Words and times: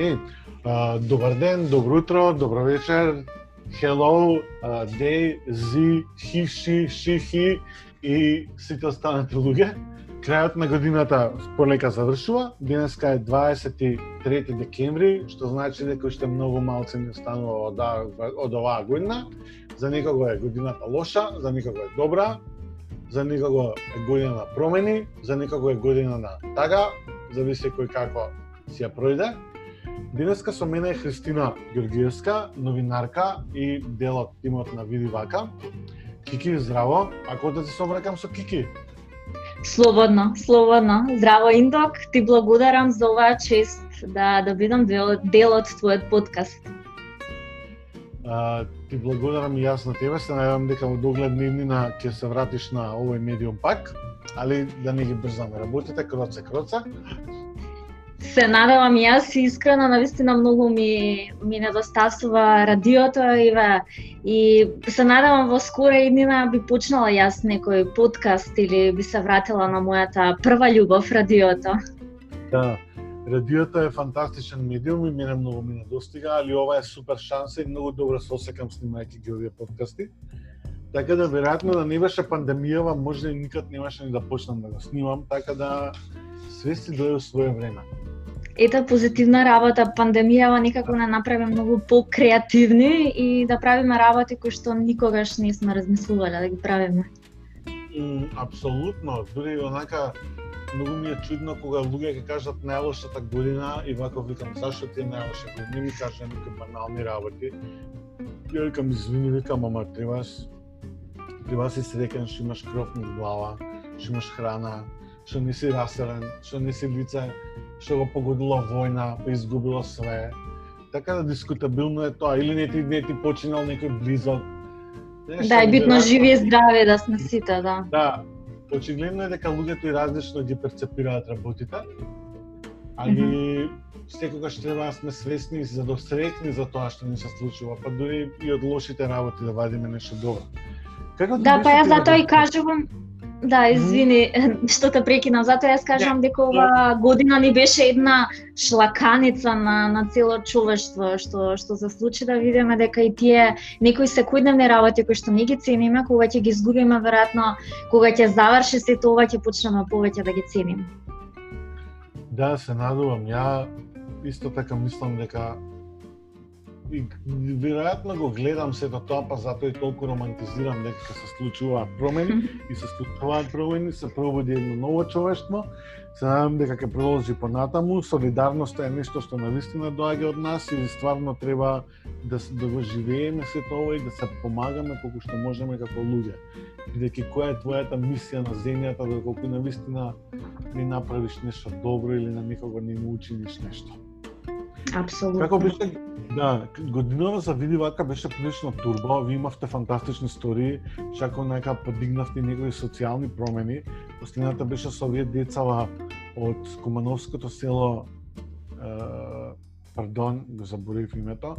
Океј. 0.00 0.18
Okay. 0.64 0.98
добар 1.08 1.34
ден, 1.34 1.68
добро 1.68 1.98
утро, 1.98 2.32
добро 2.32 2.64
вечер. 2.64 3.24
Hello, 3.82 4.40
uh, 4.64 4.86
day, 4.98 5.38
зи, 5.48 6.04
хи, 6.18 6.46
ши, 6.46 7.18
hi, 7.18 7.60
и 8.02 8.48
сите 8.58 8.86
останати 8.86 9.36
луѓе. 9.36 9.76
Крајот 10.24 10.56
на 10.56 10.66
годината 10.66 11.32
полека 11.56 11.90
завршува. 11.90 12.52
Денеска 12.60 13.12
е 13.12 13.18
23 13.18 14.56
декември, 14.58 15.24
што 15.28 15.46
значи 15.46 15.84
дека 15.84 16.06
уште 16.06 16.26
многу 16.26 16.60
малце 16.60 16.98
не 16.98 17.10
останува 17.10 17.68
од, 17.68 17.80
од 18.36 18.54
оваа 18.54 18.84
година. 18.84 19.26
За 19.76 19.90
некого 19.90 20.28
е 20.28 20.36
годината 20.36 20.84
лоша, 20.88 21.28
за 21.40 21.52
некого 21.52 21.76
е 21.76 21.92
добра, 21.96 22.38
за 23.10 23.24
некого 23.24 23.74
е 23.76 24.06
година 24.08 24.34
на 24.34 24.44
промени, 24.56 25.06
за 25.22 25.36
некого 25.36 25.70
е 25.70 25.74
година 25.74 26.18
на 26.18 26.36
тага, 26.56 26.88
зависи 27.32 27.68
кој 27.68 27.92
како 27.92 28.30
си 28.68 28.84
ја 28.84 28.92
пројде. 28.96 29.49
Денеска 30.14 30.52
со 30.52 30.66
мене 30.66 30.90
е 30.90 30.94
Христина 30.94 31.54
Георгиевска, 31.74 32.50
новинарка 32.56 33.36
и 33.54 33.80
дел 33.80 34.16
од 34.16 34.30
тимот 34.42 34.72
на 34.74 34.84
Види 34.84 35.06
Вака. 35.06 35.48
Кики, 36.24 36.58
здраво. 36.58 37.10
Ако 37.28 37.52
да 37.52 37.64
се 37.64 37.72
собракам 37.72 38.16
со 38.16 38.28
Кики? 38.28 38.66
Слободно, 39.62 40.32
слободно. 40.36 41.06
Здраво 41.16 41.50
Индок, 41.50 41.92
ти 42.12 42.24
благодарам 42.24 42.90
за 42.90 43.06
оваа 43.10 43.36
чест 43.36 43.82
да 44.06 44.42
да 44.42 44.54
бидам 44.54 44.86
дел, 44.86 45.16
дел 45.24 45.52
од 45.52 45.68
твојот 45.68 46.08
подкаст. 46.10 46.58
А, 48.24 48.64
ти 48.88 48.96
благодарам 48.96 49.56
и 49.56 49.64
јас 49.64 49.86
на 49.86 49.94
тебе, 49.94 50.18
се 50.18 50.32
најавам 50.32 50.68
дека 50.68 50.86
во 50.86 50.96
догледни 50.96 51.50
днина 51.50 51.90
ќе 52.00 52.12
се 52.14 52.30
вратиш 52.30 52.70
на 52.72 52.92
овој 52.96 53.18
медиум 53.18 53.58
пак, 53.62 53.92
али 54.36 54.66
да 54.84 54.92
не 54.92 55.04
ги 55.04 55.14
брзаме 55.14 55.58
работите, 55.58 56.04
кроце, 56.08 56.42
кроце. 56.42 56.84
Се 58.20 58.46
надевам 58.48 58.96
и 58.96 59.06
јас 59.06 59.32
искрено, 59.36 59.88
навистина 59.88 60.36
многу 60.36 60.68
ми 60.68 61.32
ми 61.42 61.60
недостасува 61.60 62.66
радиото 62.66 63.20
и 63.20 63.50
ве, 63.50 63.80
и 64.24 64.68
се 64.88 65.04
надевам 65.04 65.48
во 65.48 65.58
скоро 65.58 65.94
иднина 65.94 66.46
би 66.52 66.60
почнала 66.60 67.08
јас 67.10 67.42
некој 67.44 67.88
подкаст 67.94 68.58
или 68.58 68.92
би 68.92 69.02
се 69.02 69.20
вратила 69.20 69.68
на 69.68 69.80
мојата 69.80 70.36
прва 70.42 70.68
љубов 70.70 71.10
радиото. 71.12 71.78
Да, 72.52 72.78
Радиото 73.30 73.78
е 73.78 73.90
фантастичен 73.90 74.68
медиум 74.68 75.06
и 75.06 75.10
мене 75.10 75.34
многу 75.34 75.62
ми 75.62 75.74
недостига, 75.74 76.28
али 76.40 76.54
ова 76.54 76.78
е 76.78 76.82
супер 76.82 77.16
шанса 77.16 77.62
и 77.62 77.66
многу 77.66 77.92
добро 77.92 78.18
се 78.18 78.34
осекам 78.34 78.70
снимајќи 78.70 79.20
ги 79.24 79.32
овие 79.32 79.50
подкасти. 79.50 80.08
Така 80.92 81.16
да 81.16 81.28
веројатно 81.30 81.76
да 81.78 81.84
не 81.86 81.98
беше 81.98 82.26
пандемијава, 82.26 82.96
може 82.98 83.30
и 83.30 83.34
никад 83.34 83.70
немаше 83.70 84.04
ни 84.04 84.10
да 84.10 84.20
почнам 84.20 84.60
да 84.60 84.68
го 84.68 84.80
снимам, 84.80 85.22
така 85.30 85.54
да 85.54 85.92
све 86.50 86.74
си 86.74 86.96
дое 86.96 87.20
своје 87.20 87.54
време. 87.54 87.86
Ета 88.60 88.82
позитивна 88.84 89.40
работа, 89.46 89.86
пандемијава 89.96 90.58
некако 90.60 90.92
не 90.92 91.06
направи 91.08 91.46
многу 91.48 91.78
по-креативни 91.88 93.08
и 93.08 93.46
да 93.48 93.56
правиме 93.60 93.96
работи 93.98 94.36
кои 94.36 94.52
што 94.52 94.74
никогаш 94.76 95.38
не 95.38 95.54
сме 95.56 95.74
размислувале 95.74 96.42
да 96.44 96.48
ги 96.48 96.58
правиме. 96.60 97.06
Mm, 97.96 98.28
апсолутно, 98.36 99.24
дури 99.34 99.56
онака 99.58 100.12
многу 100.74 100.96
ми 100.96 101.08
е 101.08 101.16
чудно 101.24 101.56
кога 101.62 101.80
луѓе 101.80 102.12
ќе 102.20 102.26
кажат 102.26 102.60
најлошата 102.60 103.24
година 103.32 103.80
и 103.86 103.96
вако 103.96 104.20
викам 104.28 104.52
зашто 104.54 104.92
ти 104.92 105.00
е 105.00 105.08
најлоша 105.08 105.56
година, 105.56 105.70
не 105.74 105.80
ми 105.80 105.96
кажа 105.96 106.28
некои 106.28 106.52
банални 106.60 107.04
работи. 107.04 107.52
Ја 108.52 108.68
викам 108.68 108.90
извини, 108.90 109.30
викам 109.40 109.64
ама 109.64 109.88
требаш 109.96 110.28
треба 111.48 111.70
си 111.72 111.80
среќен 111.80 112.28
што 112.28 112.44
имаш 112.44 112.60
кров 112.68 112.92
над 112.94 113.08
глава, 113.16 113.56
што 113.96 114.12
имаш 114.12 114.28
храна, 114.36 114.84
што 115.30 115.40
не 115.40 115.54
си 115.54 115.70
раселен, 115.70 116.24
што 116.42 116.58
не 116.58 116.72
си 116.74 116.88
лице 116.90 117.28
што 117.80 117.96
го 118.02 118.06
погодила 118.12 118.60
војна, 118.68 119.14
па 119.24 119.32
изгубило 119.32 119.82
све. 119.82 120.30
Така 120.92 121.20
да 121.20 121.24
дискутабилно 121.24 122.04
е 122.04 122.10
тоа, 122.10 122.36
или 122.38 122.54
не 122.54 122.66
ти, 122.68 122.82
не 122.82 123.00
ти 123.02 123.14
починал 123.22 123.64
некој 123.64 123.94
близок. 124.02 124.42
Да, 125.48 125.62
и 125.62 125.70
битно 125.70 126.00
живи 126.00 126.32
и 126.32 126.36
здраве 126.36 126.84
да 126.84 126.98
сме 126.98 127.18
сите, 127.18 127.62
да. 127.62 127.84
Да, 127.90 128.22
очигледно 128.74 129.22
е 129.22 129.28
дека 129.28 129.48
луѓето 129.48 129.86
и 129.86 129.94
различно 129.94 130.42
ги 130.44 130.56
перцепираат 130.56 131.28
работите, 131.30 131.76
али 132.96 133.20
mm 133.20 133.30
-hmm. 133.30 133.70
секогаш 134.08 134.60
треба 134.60 134.84
да 134.84 134.92
сме 134.92 135.10
свесни 135.10 135.60
и 135.60 135.64
задосрекни 135.64 136.52
за 136.52 136.66
тоа 136.66 136.90
што 136.90 137.06
ни 137.06 137.16
се 137.16 137.28
случува, 137.38 137.76
па 137.84 137.90
дури 137.90 138.30
и 138.42 138.52
од 138.52 138.62
лошите 138.62 139.08
работи 139.08 139.44
да 139.44 139.52
вадиме 139.52 139.88
нешто 139.88 140.16
добро. 140.16 140.42
Како 141.18 141.38
да, 141.38 141.60
па 141.62 141.70
јас 141.70 141.88
затоа 141.88 142.16
и 142.16 142.26
кажувам, 142.26 142.88
Да, 143.42 143.68
извини 143.72 144.32
што 144.68 144.90
те 144.92 145.00
прекинав, 145.04 145.46
затоа 145.48 145.72
јас 145.72 145.84
кажам 145.88 146.20
дека 146.20 146.44
ова 146.44 146.96
година 147.00 147.38
ни 147.40 147.52
беше 147.56 147.88
една 147.88 148.28
шлаканица 148.52 149.54
на 149.56 149.88
на 149.88 150.04
цело 150.12 150.38
човештво 150.44 151.16
што 151.16 151.56
што 151.56 151.76
се 151.76 151.88
случи 151.88 152.28
да 152.28 152.36
видиме 152.36 152.76
дека 152.76 153.00
и 153.00 153.14
тие 153.14 153.56
некои 153.80 154.06
секојдневни 154.06 154.68
работи 154.68 155.04
кои 155.04 155.16
што 155.16 155.32
не 155.32 155.48
ги 155.48 155.56
цениме, 155.56 156.04
кога 156.04 156.28
ќе 156.28 156.40
ги 156.40 156.52
изгубиме 156.52 157.00
веројатно 157.00 157.56
кога 157.90 158.12
ќе 158.12 158.28
заврши 158.36 158.80
се 158.80 158.96
тоа 159.00 159.24
ќе 159.24 159.40
почнеме 159.40 159.86
повеќе 159.88 160.24
да 160.24 160.32
ги 160.36 160.44
цениме. 160.52 160.84
Да, 162.30 162.56
се 162.58 162.74
надувам. 162.74 163.24
Ја 163.24 163.66
исто 164.24 164.50
така 164.50 164.76
мислам 164.76 165.16
дека 165.16 165.56
и 166.92 167.04
веројатно 167.62 168.16
го 168.18 168.30
гледам 168.34 168.72
сето 168.74 169.00
тоа, 169.06 169.22
па 169.28 169.36
затоа 169.36 169.70
и 169.70 169.72
толку 169.76 170.08
романтизирам 170.10 170.82
дека 170.82 171.14
се 171.14 171.28
случуваат 171.36 171.88
промени 171.98 172.42
и 172.70 172.74
се 172.74 172.86
случуваат 172.96 173.52
промени, 173.52 173.92
се 173.92 174.14
пробуди 174.14 174.52
едно 174.52 174.76
ново 174.86 175.04
човештво. 175.04 175.64
Се 176.18 176.26
надам 176.26 176.58
дека 176.58 176.74
ќе 176.76 176.90
продолжи 176.90 177.34
понатаму. 177.38 178.00
Солидарноста 178.02 178.86
е 178.86 178.90
нешто 178.90 179.22
што 179.22 179.38
навистина 179.38 179.92
доаѓа 179.94 180.32
од 180.32 180.42
нас 180.42 180.66
и 180.74 180.88
стварно 180.96 181.36
треба 181.38 181.84
да, 182.24 182.38
да 182.50 182.66
го 182.66 182.82
живееме 182.82 183.46
сето 183.52 183.78
ова 183.84 183.96
и 183.96 184.04
да 184.04 184.10
се 184.10 184.28
помагаме 184.42 184.98
колку 185.02 185.22
што 185.22 185.38
можеме 185.38 185.78
како 185.78 186.02
луѓе. 186.02 186.34
Бидејќи 186.90 187.30
која 187.30 187.54
е 187.54 187.60
твојата 187.62 188.00
мисија 188.02 188.42
на 188.42 188.58
земјата, 188.66 189.06
доколку 189.06 189.46
навистина 189.46 190.12
не 190.74 190.84
направиш 190.84 191.38
нешто 191.46 191.70
добро 191.82 192.18
или 192.18 192.30
на 192.30 192.42
никого 192.42 192.80
не 192.80 192.98
му 192.98 193.14
учиниш 193.14 193.60
нешто. 193.62 194.09
Апсолутно. 194.94 195.40
Како 195.40 195.58
беше, 195.58 195.92
да, 196.34 196.68
годинава 196.90 197.40
за 197.40 197.54
види 197.54 197.76
вака 197.76 198.04
беше 198.04 198.28
прилично 198.28 198.72
турбо, 198.72 199.24
ви 199.24 199.34
имавте 199.34 199.66
фантастични 199.66 200.26
истории, 200.26 200.80
чако 201.18 201.44
нека 201.44 201.74
подигнавте 201.84 202.42
некои 202.42 202.72
социјални 202.72 203.28
промени. 203.28 203.82
Последната 204.20 204.64
беше 204.64 204.90
со 204.90 205.06
овие 205.06 205.24
децава 205.24 205.88
од 206.36 206.76
Кумановското 206.82 207.48
село, 207.48 208.06
е, 208.82 209.54
пардон, 209.94 210.44
го 210.48 210.64
заборив 210.64 211.14
името, 211.16 211.56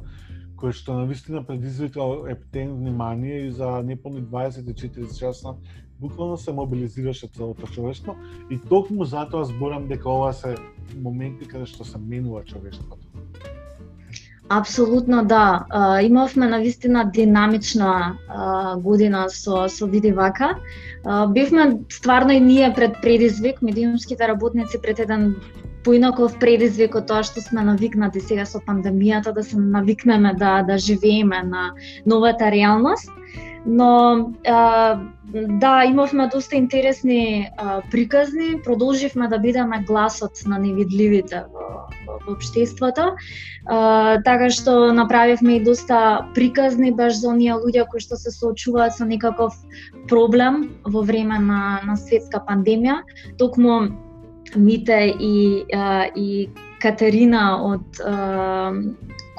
кој 0.55 0.75
што 0.75 0.99
на 0.99 1.05
вистина 1.05 1.43
предизвика 1.43 2.03
ептен 2.29 2.75
внимание 2.75 3.47
и 3.47 3.51
за 3.51 3.81
неполни 3.83 4.21
24 4.21 5.19
часа 5.19 5.55
буквално 6.01 6.37
се 6.37 6.53
мобилизираше 6.53 7.27
целото 7.27 7.67
човештво 7.67 8.15
и 8.49 8.59
токму 8.59 9.05
затоа 9.05 9.45
зборам 9.45 9.87
дека 9.87 10.09
ова 10.09 10.33
се 10.33 10.55
моменти 11.01 11.47
каде 11.47 11.65
што 11.65 11.85
се 11.85 11.97
менува 11.97 12.43
човештвото. 12.43 13.07
Апсолутно 14.49 15.25
да. 15.25 15.65
А, 15.69 16.01
имавме 16.01 16.47
на 16.47 16.59
вистина 16.59 17.05
динамична 17.13 18.17
а, 18.27 18.75
година 18.77 19.29
со 19.29 19.69
со 19.69 19.87
Видивака. 19.87 20.57
А, 21.05 21.27
бивме 21.27 21.79
стварно 21.89 22.31
и 22.31 22.39
ние 22.39 22.73
пред 22.75 22.97
предизвик, 23.01 23.61
медиумските 23.61 24.27
работници 24.27 24.81
пред 24.81 24.99
еден 24.99 25.35
поинаков 25.83 26.37
предизвик 26.39 26.95
од 26.95 27.07
тоа 27.09 27.23
што 27.27 27.41
сме 27.41 27.63
навикнати 27.65 28.21
сега 28.21 28.45
со 28.45 28.61
пандемијата 28.65 29.33
да 29.33 29.43
се 29.43 29.57
навикнеме 29.57 30.33
да 30.33 30.61
да 30.67 30.77
живееме 30.77 31.43
на 31.43 31.71
новата 32.05 32.51
реалност. 32.51 33.09
Но 33.65 34.33
а, 34.47 34.99
да, 35.33 35.83
имавме 35.85 36.27
доста 36.27 36.55
интересни 36.55 37.49
а, 37.57 37.81
приказни, 37.91 38.61
продолживме 38.63 39.27
да 39.27 39.39
бидеме 39.39 39.83
гласот 39.87 40.31
на 40.45 40.57
невидливите 40.59 41.43
во, 41.53 41.85
во, 42.07 42.17
во 42.25 42.33
обштеството, 42.33 43.13
а, 43.65 44.17
така 44.25 44.49
што 44.49 44.93
направивме 44.93 45.59
и 45.59 45.63
доста 45.63 46.25
приказни 46.33 46.91
баш 46.91 47.21
за 47.21 47.29
оние 47.29 47.53
луѓе 47.53 47.85
кои 47.85 48.01
што 48.01 48.17
се 48.17 48.33
соочуваат 48.33 48.97
со 48.97 49.05
некаков 49.05 49.53
проблем 50.09 50.81
во 50.83 51.05
време 51.05 51.37
на, 51.37 51.81
на 51.85 51.95
светска 52.01 52.41
пандемија, 52.41 53.03
токму 53.37 53.93
Мите 54.55 55.15
и, 55.19 55.65
и 56.15 56.49
Катерина 56.81 57.43
од 57.63 58.01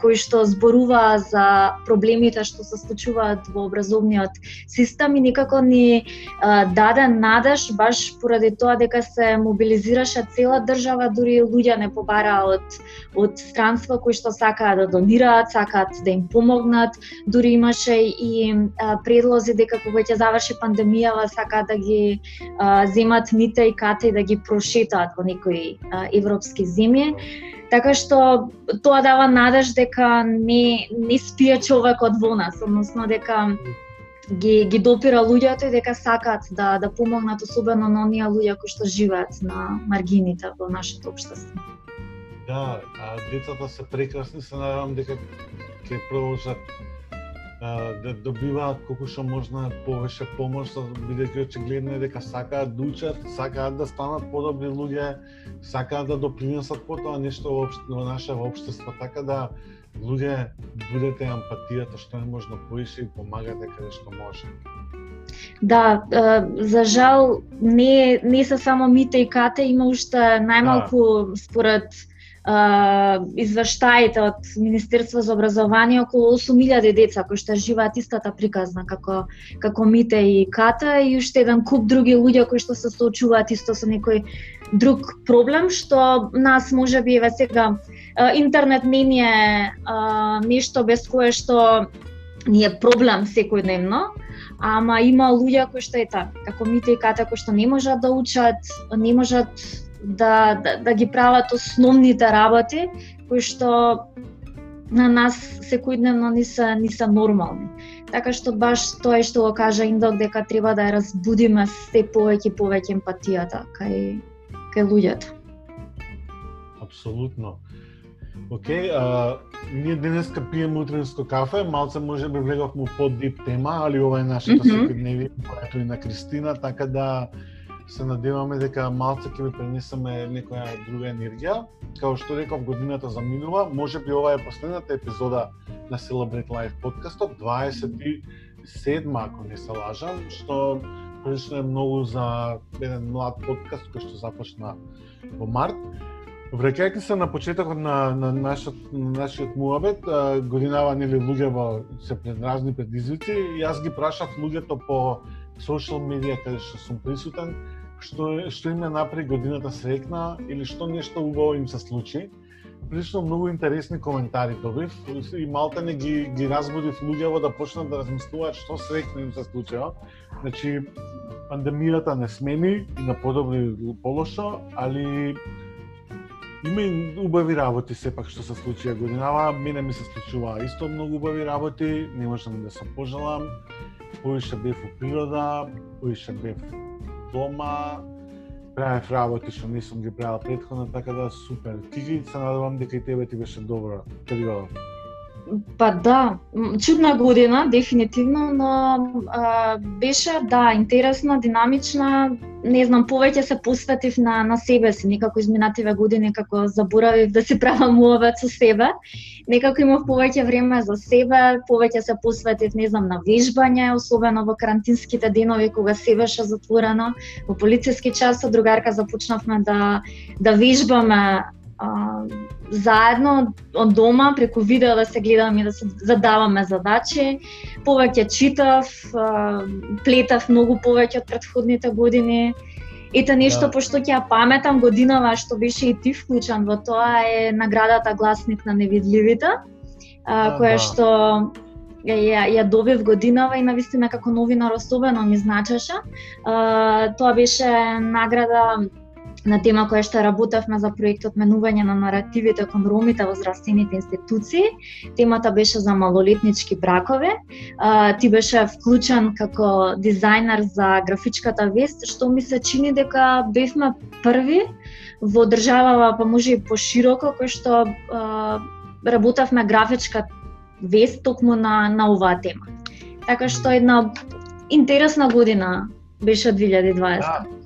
кои 0.02 0.18
што 0.18 0.42
зборуваа 0.48 1.18
за 1.22 1.46
проблемите 1.86 2.44
што 2.44 2.66
се 2.66 2.76
случуваат 2.80 3.48
во 3.54 3.66
образовниот 3.68 4.36
систем 4.66 5.16
и 5.16 5.24
некако 5.28 5.62
ни 5.62 6.04
а, 6.40 6.64
даде 6.66 7.06
надеж 7.08 7.70
баш 7.78 8.18
поради 8.20 8.50
тоа 8.50 8.76
дека 8.76 9.02
се 9.02 9.36
мобилизираше 9.36 10.26
цела 10.34 10.60
држава, 10.66 11.08
дури 11.14 11.40
луѓе 11.42 11.78
не 11.78 11.88
побараа 11.88 12.44
од 12.56 12.80
од 13.14 13.38
странства 13.38 13.98
кои 14.00 14.16
што 14.16 14.32
сакаат 14.32 14.78
да 14.78 14.86
донираат, 14.96 15.52
сакаат 15.52 15.92
да 16.04 16.10
им 16.10 16.26
помогнат, 16.28 16.96
дури 17.26 17.52
имаше 17.54 17.96
и 18.08 18.54
а, 18.80 18.96
предлози 19.04 19.54
дека 19.54 19.78
кога 19.84 20.02
ќе 20.02 20.16
заврши 20.18 20.58
пандемијава 20.60 21.28
сакаат 21.28 21.68
да 21.68 21.76
ги 21.78 22.20
а, 22.58 22.86
земат 22.86 23.32
мите 23.32 23.68
и 23.68 23.76
кате 23.76 24.08
и 24.08 24.12
да 24.12 24.22
ги 24.22 24.40
прошетаат 24.48 25.16
во 25.16 25.24
некои 25.24 25.78
а, 25.90 26.08
европски 26.12 26.66
земји. 26.66 27.12
Така 27.72 27.94
што 27.96 28.16
тоа 28.84 29.00
дава 29.00 29.26
надеж 29.32 29.72
дека 29.72 30.20
не 30.28 30.88
не 30.92 31.18
спие 31.18 31.56
човекот 31.56 32.18
во 32.20 32.34
нас, 32.36 32.60
односно 32.60 33.06
дека 33.08 33.56
ги 34.28 34.64
ги 34.68 34.78
допира 34.78 35.22
луѓето 35.24 35.68
и 35.68 35.72
дека 35.72 35.94
сакаат 35.94 36.50
да 36.50 36.78
да 36.78 36.92
помогнат 36.92 37.42
особено 37.42 37.88
на 37.88 38.04
оние 38.04 38.28
луѓе 38.28 38.58
кои 38.60 38.68
што 38.68 38.84
живеат 38.96 39.40
на 39.42 39.80
маргините 39.88 40.52
во 40.58 40.68
нашето 40.68 41.08
општество. 41.10 41.64
Да, 42.46 42.80
а 43.00 43.16
децата 43.30 43.68
се 43.68 43.82
прекрасни, 43.82 44.42
се 44.42 44.56
надевам 44.56 44.94
дека 44.94 45.16
ќе 45.88 46.00
продолжат 46.10 46.58
да 47.62 48.12
добиваат 48.24 48.80
колку 48.88 49.06
што 49.06 49.22
можна 49.22 49.68
повеќе 49.86 50.26
помош, 50.36 50.72
бидејќи 51.06 51.44
очигледно 51.46 51.94
е 51.94 52.00
дека 52.02 52.20
сакаат 52.20 52.74
да 52.74 52.82
учат, 52.82 53.20
сакаат 53.36 53.76
да 53.78 53.86
станат 53.86 54.26
подобри 54.32 54.66
луѓе, 54.66 55.12
сакаат 55.62 56.10
да 56.10 56.16
допринесат 56.18 56.82
потоа 56.88 57.20
нешто 57.22 57.54
во, 57.54 57.68
во 57.88 58.04
нашето 58.08 58.48
општество, 58.48 58.94
така 58.98 59.22
да 59.22 59.38
луѓе 59.94 60.50
будете 60.90 61.30
емпатијата 61.30 62.02
што 62.02 62.18
е 62.18 62.26
можно 62.26 62.58
поише 62.68 63.06
и 63.06 63.10
помагате 63.14 63.70
каде 63.76 63.94
што 63.94 64.10
може. 64.10 64.50
Да, 65.62 66.02
за 66.58 66.84
жал 66.84 67.42
не 67.60 68.18
не 68.24 68.44
се 68.44 68.58
само 68.58 68.88
мите 68.88 69.22
и 69.22 69.28
кате, 69.30 69.62
има 69.70 69.86
уште 69.86 70.42
најмалку 70.42 71.30
да. 71.30 71.36
според 71.36 71.94
извештаите 73.36 74.20
од 74.20 74.34
Министерство 74.56 75.22
за 75.22 75.32
образование 75.32 76.00
околу 76.02 76.34
8000 76.34 76.92
деца 76.92 77.22
кои 77.22 77.38
што 77.38 77.54
живеат 77.54 77.96
истата 77.96 78.32
приказна 78.34 78.82
како 78.86 79.26
како 79.62 79.84
Мите 79.84 80.18
и 80.18 80.50
Ката 80.50 80.98
и 81.00 81.16
уште 81.16 81.46
еден 81.46 81.62
куп 81.62 81.86
други 81.86 82.16
луѓе 82.18 82.48
кои 82.50 82.58
што 82.58 82.74
се 82.74 82.90
соочуваат 82.90 83.54
исто 83.54 83.74
со 83.78 83.86
некој 83.86 84.24
друг 84.72 85.22
проблем 85.26 85.70
што 85.70 86.30
нас 86.34 86.72
може 86.72 87.02
би 87.02 87.14
еве 87.14 87.30
сега 87.30 87.78
интернет 88.34 88.82
не 88.84 89.04
ни 89.04 89.20
е 89.22 89.70
нешто 90.42 90.82
без 90.82 91.06
кое 91.06 91.30
што 91.30 91.86
ни 92.46 92.64
е 92.64 92.74
проблем 92.80 93.22
секојдневно, 93.22 94.10
ама 94.58 95.00
има 95.00 95.30
луѓе 95.30 95.70
кои 95.70 95.80
што 95.80 96.02
ета, 96.02 96.26
како 96.44 96.66
Мите 96.66 96.96
и 96.96 96.98
Ката 96.98 97.24
кои 97.24 97.38
што 97.38 97.52
не 97.52 97.66
можат 97.70 98.02
да 98.02 98.10
учат, 98.10 98.58
не 98.96 99.14
можат 99.14 99.46
да, 100.04 100.54
да, 100.54 100.76
да 100.76 100.94
ги 100.94 101.06
прават 101.06 101.52
основните 101.52 102.32
работи 102.32 102.88
кои 103.28 103.40
што 103.40 103.68
на 104.92 105.08
нас 105.08 105.36
секојдневно 105.64 106.32
не 106.34 106.44
се 106.44 106.74
не 106.76 106.88
се 106.92 107.06
нормални. 107.06 107.68
Така 108.12 108.32
што 108.36 108.52
баш 108.52 108.98
тоа 109.02 109.22
што 109.24 109.46
го 109.48 109.52
кажа 109.54 109.86
Индок 109.88 110.18
дека 110.20 110.44
треба 110.48 110.74
да 110.74 110.88
ја 110.90 110.98
разбудиме 110.98 111.66
се 111.66 112.04
повеќе 112.04 112.52
и 112.52 112.56
повеќе 112.58 112.98
емпатијата 112.98 113.64
кај 113.78 114.20
кај 114.74 114.84
луѓето. 114.90 115.32
Апсолутно. 116.82 117.56
Океј, 118.52 118.90
а, 118.92 119.38
ние 119.72 119.96
денеска 119.96 120.40
пиеме 120.50 120.80
утринско 120.80 121.24
кафе, 121.24 121.64
малце 121.64 122.00
може 122.00 122.28
би 122.28 122.40
влеговме 122.40 122.84
по 122.96 123.08
дип 123.08 123.40
тема, 123.44 123.78
али 123.84 124.00
ова 124.00 124.20
е 124.20 124.24
нашата 124.24 124.64
mm 124.64 124.68
-hmm. 124.68 124.88
секојдневие, 124.88 125.30
којато 125.48 125.80
и 125.80 125.84
на 125.84 126.00
Кристина, 126.00 126.54
така 126.54 126.86
да 126.86 127.28
се 127.86 128.04
надеваме 128.04 128.58
дека 128.58 128.88
малце 128.90 129.30
ќе 129.30 129.48
ви 129.48 129.52
пренесеме 129.56 130.14
некоја 130.32 130.64
друга 130.86 131.10
енергија. 131.10 131.56
Као 132.00 132.16
што 132.16 132.36
реков, 132.38 132.64
годината 132.64 133.10
заминува, 133.10 133.68
може 133.72 134.00
би 134.00 134.12
ова 134.12 134.34
е 134.34 134.44
последната 134.44 134.94
епизода 134.94 135.48
на 135.90 135.98
Celebrate 135.98 136.48
Life 136.48 136.80
подкастот, 136.82 137.38
27 137.40 139.24
ако 139.24 139.44
не 139.44 139.56
се 139.56 139.72
лажам, 139.72 140.22
што 140.30 140.80
прилично 141.24 141.58
е 141.58 141.62
многу 141.62 142.04
за 142.04 142.58
еден 142.80 143.10
млад 143.12 143.38
подкаст 143.46 143.90
кој 143.92 144.06
што 144.06 144.18
започна 144.22 144.74
во 145.38 145.46
март. 145.46 145.76
Враќајќи 146.52 147.00
се 147.00 147.16
на 147.16 147.30
почетокот 147.32 147.78
на, 147.80 148.12
на, 148.12 148.28
нашот, 148.32 148.76
на 148.92 149.10
нашиот 149.22 149.54
муабет, 149.56 150.04
годинава 150.52 150.92
нели 150.94 151.16
луѓе 151.16 151.48
се 152.04 152.18
пред 152.20 152.42
разни 152.44 152.74
предизвици, 152.76 153.32
јас 153.62 153.80
ги 153.82 153.90
прашав 153.90 154.36
луѓето 154.36 154.76
по 154.86 154.98
социјал 155.62 156.02
медија 156.02 156.36
каде 156.44 156.58
што 156.58 156.78
сум 156.82 157.00
присутен, 157.04 157.54
што 158.02 158.28
што 158.50 158.70
им 158.74 158.82
направи 158.82 159.24
годината 159.30 159.70
среќна 159.70 160.22
или 160.50 160.64
што 160.64 160.88
нешто 160.90 161.22
убаво 161.22 161.54
им 161.54 161.68
се 161.68 161.78
случи. 161.78 162.28
Прилично 162.90 163.22
многу 163.22 163.48
интересни 163.48 164.00
коментари 164.00 164.56
добив 164.62 164.92
и 165.38 165.46
малта 165.46 165.82
не 165.82 165.94
ги 165.94 166.30
ги 166.36 166.48
разбудив 166.48 167.00
луѓево 167.00 167.40
да 167.40 167.50
почнат 167.50 167.90
да 167.90 168.02
размислуваат 168.02 168.58
што 168.58 168.76
среќно 168.76 169.22
им 169.22 169.32
се 169.32 169.44
случува. 169.44 169.94
Значи 170.42 170.80
пандемијата 171.50 172.14
не 172.18 172.28
смени 172.28 172.72
и 172.98 173.02
на 173.06 173.14
подобри 173.14 173.76
полошо, 174.02 174.60
али 174.76 175.36
има 176.64 176.82
и 176.82 177.18
убави 177.18 177.56
работи 177.56 177.94
сепак 177.94 178.28
што 178.30 178.42
се 178.42 178.58
случија 178.58 178.98
годинава. 178.98 179.52
Мене 179.52 179.82
ми 179.82 179.92
се 179.92 180.04
случува 180.04 180.58
исто 180.64 180.88
многу 180.88 181.16
убави 181.16 181.46
работи, 181.46 182.08
не 182.16 182.26
можам 182.26 182.62
да 182.62 182.70
се 182.70 182.84
пожелам 182.96 183.48
повише 184.22 184.56
бев 184.56 184.76
у 184.84 184.98
природа, 184.98 185.68
повише 186.00 186.32
бев 186.32 186.56
дома, 187.32 188.00
правев 188.74 189.10
работи 189.10 189.50
што 189.50 189.68
не 189.68 189.82
сум 189.82 190.02
ги 190.02 190.10
правил 190.10 190.40
предходно, 190.40 190.86
така 190.92 191.12
да 191.12 191.30
супер. 191.30 191.78
ти 191.92 192.00
се 192.00 192.38
надевам 192.38 192.78
дека 192.78 192.96
и 192.96 193.04
тебе 193.04 193.26
ти 193.26 193.36
беше 193.36 193.60
добра 193.60 194.00
периода. 194.26 194.91
Па 195.78 195.90
да, 195.90 196.38
чудна 196.80 197.16
година, 197.16 197.66
дефинитивно, 197.70 198.50
но 198.52 198.98
а, 199.28 199.78
беше, 199.78 200.30
да, 200.50 200.72
интересна, 200.74 201.40
динамична. 201.40 202.30
Не 202.64 202.84
знам, 202.86 203.04
повеќе 203.10 203.42
се 203.42 203.58
посветив 203.62 204.18
на, 204.22 204.42
на 204.46 204.56
себе 204.56 204.92
си, 204.92 205.08
некако 205.10 205.40
изминативе 205.40 205.94
години, 205.94 206.32
како 206.32 206.66
заборавив 206.68 207.32
да 207.32 207.42
си 207.42 207.58
правам 207.58 207.96
муавет 207.98 208.38
со 208.38 208.48
себе. 208.48 208.92
Некако 209.48 209.82
имав 209.82 210.04
повеќе 210.06 210.46
време 210.46 210.82
за 210.82 210.96
себе, 210.96 211.58
повеќе 211.68 212.00
се 212.00 212.14
посветив, 212.22 212.76
не 212.78 212.88
знам, 212.88 213.08
на 213.10 213.18
вежбање, 213.26 213.92
особено 213.94 214.44
во 214.46 214.54
карантинските 214.56 215.30
денови 215.30 215.72
кога 215.74 215.94
се 215.94 216.14
беше 216.16 216.44
затворено. 216.44 217.12
Во 217.48 217.58
полициски 217.58 218.12
час 218.14 218.40
со 218.40 218.50
другарка 218.50 218.92
започнавме 218.92 219.60
да, 219.66 220.02
да 220.40 220.52
вежбаме 220.52 221.42
а, 221.82 222.24
заедно 222.70 223.54
од 223.74 223.94
дома 223.94 224.32
преку 224.36 224.60
видео 224.60 224.94
да 224.96 225.04
се 225.06 225.20
гледаме 225.20 225.60
и 225.60 225.64
да 225.64 225.72
се 225.72 225.88
задаваме 226.06 226.64
задачи. 226.64 227.38
Повеќе 227.86 228.28
читав, 228.30 228.88
а, 229.14 229.64
плетав 230.04 230.48
многу 230.48 230.78
повеќе 230.84 231.22
од 231.22 231.26
предходните 231.26 231.90
години. 231.90 232.54
Ете 233.14 233.36
нешто 233.36 233.66
да. 233.66 233.72
пошто 233.74 233.98
ќе 233.98 234.14
ја 234.14 234.22
паметам 234.28 234.80
годинава 234.80 235.34
што 235.36 235.58
беше 235.58 235.90
и 235.90 235.98
ти 235.98 236.14
вклучен 236.14 236.64
во 236.64 236.78
тоа 236.78 237.26
е 237.28 237.50
наградата 237.52 238.14
Гласник 238.14 238.64
на 238.66 238.74
невидливите, 238.78 239.58
а, 240.24 240.50
да, 240.50 240.56
која 240.56 240.78
да. 240.78 240.86
што 240.86 241.06
ја, 242.06 242.46
ја 242.48 242.64
добив 242.68 243.04
годинава 243.04 243.58
и 243.58 243.62
навистина 243.62 244.08
како 244.08 244.30
новинар 244.30 244.72
особено 244.72 245.26
ми 245.26 245.36
значеше. 245.36 246.00
А, 246.44 247.12
тоа 247.18 247.34
беше 247.34 247.68
награда 248.00 248.88
на 249.44 249.58
тема 249.62 249.86
која 249.90 250.04
што 250.06 250.22
работевме 250.22 250.78
за 250.78 250.92
проектот 250.94 251.36
Менување 251.38 251.82
на 251.86 251.94
наративите 251.98 252.66
кон 252.70 252.84
ромите 252.86 253.24
во 253.26 253.34
здравствените 253.34 253.96
институции. 253.98 254.70
Темата 255.16 255.50
беше 255.50 255.80
за 255.80 255.94
малолетнички 255.94 256.76
бракови. 256.76 257.32
Ти 258.20 258.30
беше 258.30 258.66
вклучен 258.76 259.32
како 259.38 259.94
дизајнер 259.98 260.62
за 260.74 261.00
графичката 261.06 261.66
вест, 261.74 262.06
што 262.06 262.30
ми 262.30 262.42
се 262.42 262.60
чини 262.60 262.92
дека 262.92 263.46
бевме 263.50 263.92
први 264.22 264.62
во 265.20 265.46
државава, 265.46 266.14
па 266.18 266.24
може 266.24 266.54
и 266.54 266.62
пошироко, 266.62 267.34
кој 267.38 267.50
што 267.50 267.84
работевме 269.06 269.64
графичка 269.64 270.26
вест 270.82 271.22
токму 271.22 271.56
на, 271.56 271.88
на 271.88 272.10
оваа 272.14 272.38
тема. 272.42 272.70
Така 273.26 273.48
што 273.48 273.74
една 273.74 274.12
интересна 274.70 275.28
година 275.28 275.88
беше 276.22 276.54
2020. 276.54 277.18
Да 277.18 277.61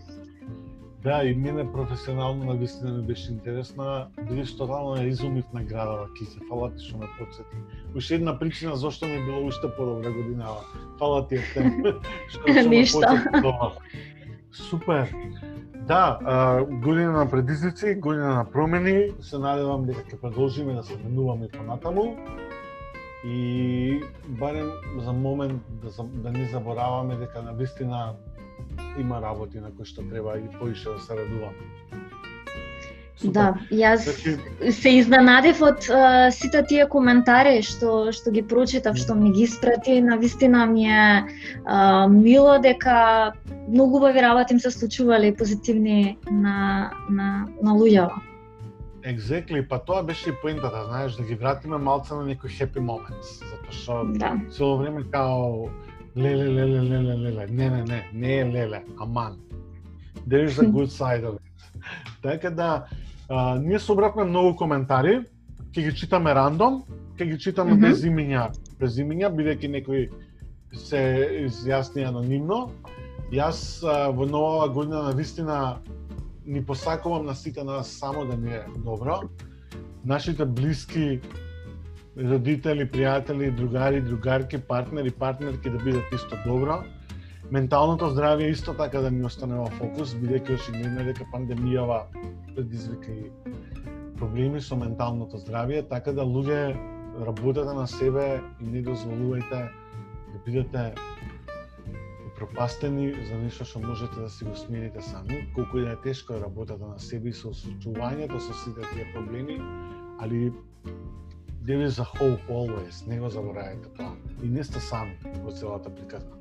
Да, 1.07 1.25
и 1.25 1.35
мене 1.35 1.73
професионално 1.73 2.45
на 2.45 2.55
вистина 2.55 2.93
ми 2.93 3.03
беше 3.07 3.29
интересна, 3.31 4.09
бидејќи 4.19 4.57
тотално 4.59 4.97
ја 4.99 5.05
изумив 5.07 5.53
наградава 5.55 6.09
Кике. 6.19 6.41
Фала 6.49 6.73
ти 6.75 6.83
што 6.83 6.99
ме 6.99 7.07
подсети. 7.15 7.61
Уште 7.95 8.19
една 8.19 8.35
причина 8.39 8.75
зашто 8.75 9.07
ми 9.07 9.21
било 9.23 9.45
уште 9.47 9.71
подобра 9.77 10.11
годинава. 10.11 10.65
Фала 10.99 11.21
ти 11.29 11.39
што 12.33 12.59
Ништо. 12.67 13.07
Супер. 14.51 15.15
Да, 15.87 16.19
а, 16.25 16.65
година 16.65 17.13
на 17.13 17.31
предизвици, 17.31 17.95
година 17.95 18.35
на 18.35 18.45
промени, 18.45 19.15
се 19.23 19.39
надевам 19.39 19.87
дека 19.87 20.03
ќе 20.11 20.21
продолжиме 20.21 20.75
да 20.75 20.83
се 20.83 20.99
менуваме 21.07 21.47
понатаму 21.55 22.17
и 23.23 24.03
барем 24.43 24.75
за 24.99 25.13
момент 25.13 25.63
да, 25.71 26.03
да 26.03 26.39
не 26.39 26.49
забораваме 26.51 27.15
дека 27.17 27.43
на 27.43 27.53
вистина 27.53 28.17
има 28.99 29.21
работи 29.23 29.61
на 29.61 29.71
кои 29.71 29.85
што 29.85 30.03
треба 30.11 30.39
и 30.39 30.49
поише 30.59 30.91
да 30.91 30.99
се 30.99 31.17
радуваме. 31.17 31.65
Да, 33.25 33.55
јас 33.73 34.05
значи... 34.05 34.37
се 34.77 34.91
изненадев 34.99 35.63
од 35.65 35.87
uh, 35.89 36.29
сите 36.31 36.61
тие 36.69 36.85
коментари 36.87 37.63
што 37.65 38.13
што 38.13 38.31
ги 38.31 38.43
прочитав, 38.45 38.99
што 39.01 39.17
ми 39.17 39.33
ги 39.33 39.47
испрати, 39.49 40.03
на 40.05 40.19
вистина 40.21 40.67
ми 40.67 40.85
е 40.85 41.25
uh, 41.65 42.09
мило 42.13 42.59
дека 42.61 43.33
многу 43.69 43.97
убави 43.97 44.21
работи 44.21 44.53
им 44.53 44.61
се 44.61 44.71
случувале 44.71 45.33
позитивни 45.35 46.19
на 46.31 46.93
на 47.09 47.49
на 47.63 47.73
луѓето. 47.73 48.21
Exactly, 49.07 49.63
па 49.69 49.79
тоа 49.79 50.03
беше 50.03 50.31
и 50.31 50.33
поентата, 50.43 50.85
знаеш, 50.85 51.13
да 51.15 51.23
ги 51.23 51.35
вратиме 51.35 51.79
малце 51.79 52.15
на 52.15 52.25
некои 52.27 52.51
happy 52.51 52.83
moments, 52.83 53.41
затоа 53.49 53.73
што 53.73 54.05
Да. 54.19 54.37
цело 54.51 54.77
време 54.77 55.05
као 55.11 55.71
леле, 56.17 56.49
леле, 56.49 56.81
леле, 56.83 57.15
леле, 57.17 57.47
не, 57.51 57.71
не, 57.71 57.83
не, 57.83 58.11
не 58.13 58.39
е 58.39 58.45
леле, 58.45 58.85
аман. 59.01 59.39
There 60.29 60.45
is 60.45 60.59
a 60.59 60.67
good 60.67 60.91
side 60.91 61.25
of 61.25 61.35
it. 61.35 61.41
Така 62.23 62.51
да, 62.51 62.85
а, 63.29 63.59
ние 63.59 63.79
собравме 63.79 64.25
многу 64.25 64.57
коментари, 64.57 65.21
ќе 65.73 65.83
ги 65.85 65.93
читаме 65.95 66.35
рандом, 66.35 66.83
ќе 67.19 67.25
ги 67.31 67.39
читаме 67.39 67.75
Мгм. 67.75 67.81
без 67.81 68.03
имиња, 68.03 68.49
без 68.81 68.99
имиња, 68.99 69.31
бидејќи 69.31 69.69
некои 69.69 70.09
се 70.73 71.03
изјасни 71.47 72.09
анонимно. 72.09 72.71
Јас 73.33 73.85
а, 73.85 74.09
во 74.11 74.27
новава 74.27 74.69
година 74.69 75.03
на 75.03 75.13
вистина 75.13 75.79
ни 76.47 76.65
посакувам 76.65 77.27
на 77.27 77.35
сите 77.35 77.65
нас 77.65 77.91
само 77.91 78.25
да 78.25 78.37
ни 78.37 78.51
е 78.55 78.65
добро. 78.85 79.21
Нашите 80.05 80.45
блиски 80.45 81.21
родители, 82.17 82.87
пријатели, 82.89 83.51
другари, 83.57 84.01
другарки, 84.01 84.59
партнери, 84.59 85.11
партнерки 85.11 85.71
да 85.71 85.79
бидат 85.79 86.13
исто 86.13 86.37
добро. 86.47 86.81
Менталното 87.51 88.09
здравје 88.11 88.51
исто 88.51 88.75
така 88.75 89.01
да 89.05 89.11
ни 89.11 89.23
остане 89.25 89.61
во 89.61 89.69
фокус, 89.79 90.17
бидејќи 90.19 90.57
очигледно 90.57 91.05
е 91.05 91.13
дека 91.13 91.27
пандемијава 91.33 92.01
предизвика 92.57 93.13
и 93.13 93.31
проблеми 94.19 94.61
со 94.61 94.77
менталното 94.77 95.39
здравје, 95.39 95.85
така 95.89 96.13
да 96.13 96.25
луѓе 96.25 96.75
работете 97.27 97.77
на 97.77 97.87
себе 97.87 98.41
и 98.61 98.67
не 98.67 98.83
дозволувајте 98.83 99.69
да 100.33 100.39
бидете 100.47 100.95
пропастени 102.37 103.13
за 103.29 103.39
нешто 103.41 103.65
што 103.65 103.81
можете 103.81 104.21
да 104.21 104.29
си 104.29 104.45
го 104.45 104.57
смените 104.57 105.03
сами, 105.03 105.47
колку 105.55 105.79
да 105.79 105.93
е 105.93 106.01
тешко 106.05 106.41
работата 106.41 106.87
на 106.87 106.99
себе 106.99 107.29
и 107.29 107.33
со 107.33 107.53
соочувањето 107.53 108.41
со 108.41 108.57
сите 108.65 108.85
тие 108.93 109.07
проблеми, 109.15 109.61
али 110.21 110.53
there 111.67 111.83
is 111.83 111.99
a 111.99 112.05
hope 112.05 112.41
always, 112.49 113.03
не 113.07 113.19
го 113.19 113.27
заборавајте 113.27 113.91
тоа. 113.97 114.15
И 114.43 114.49
не 114.49 114.65
сте 114.65 114.81
сами 114.81 115.17
во 115.43 115.51
целата 115.51 115.91
приказна. 115.91 116.37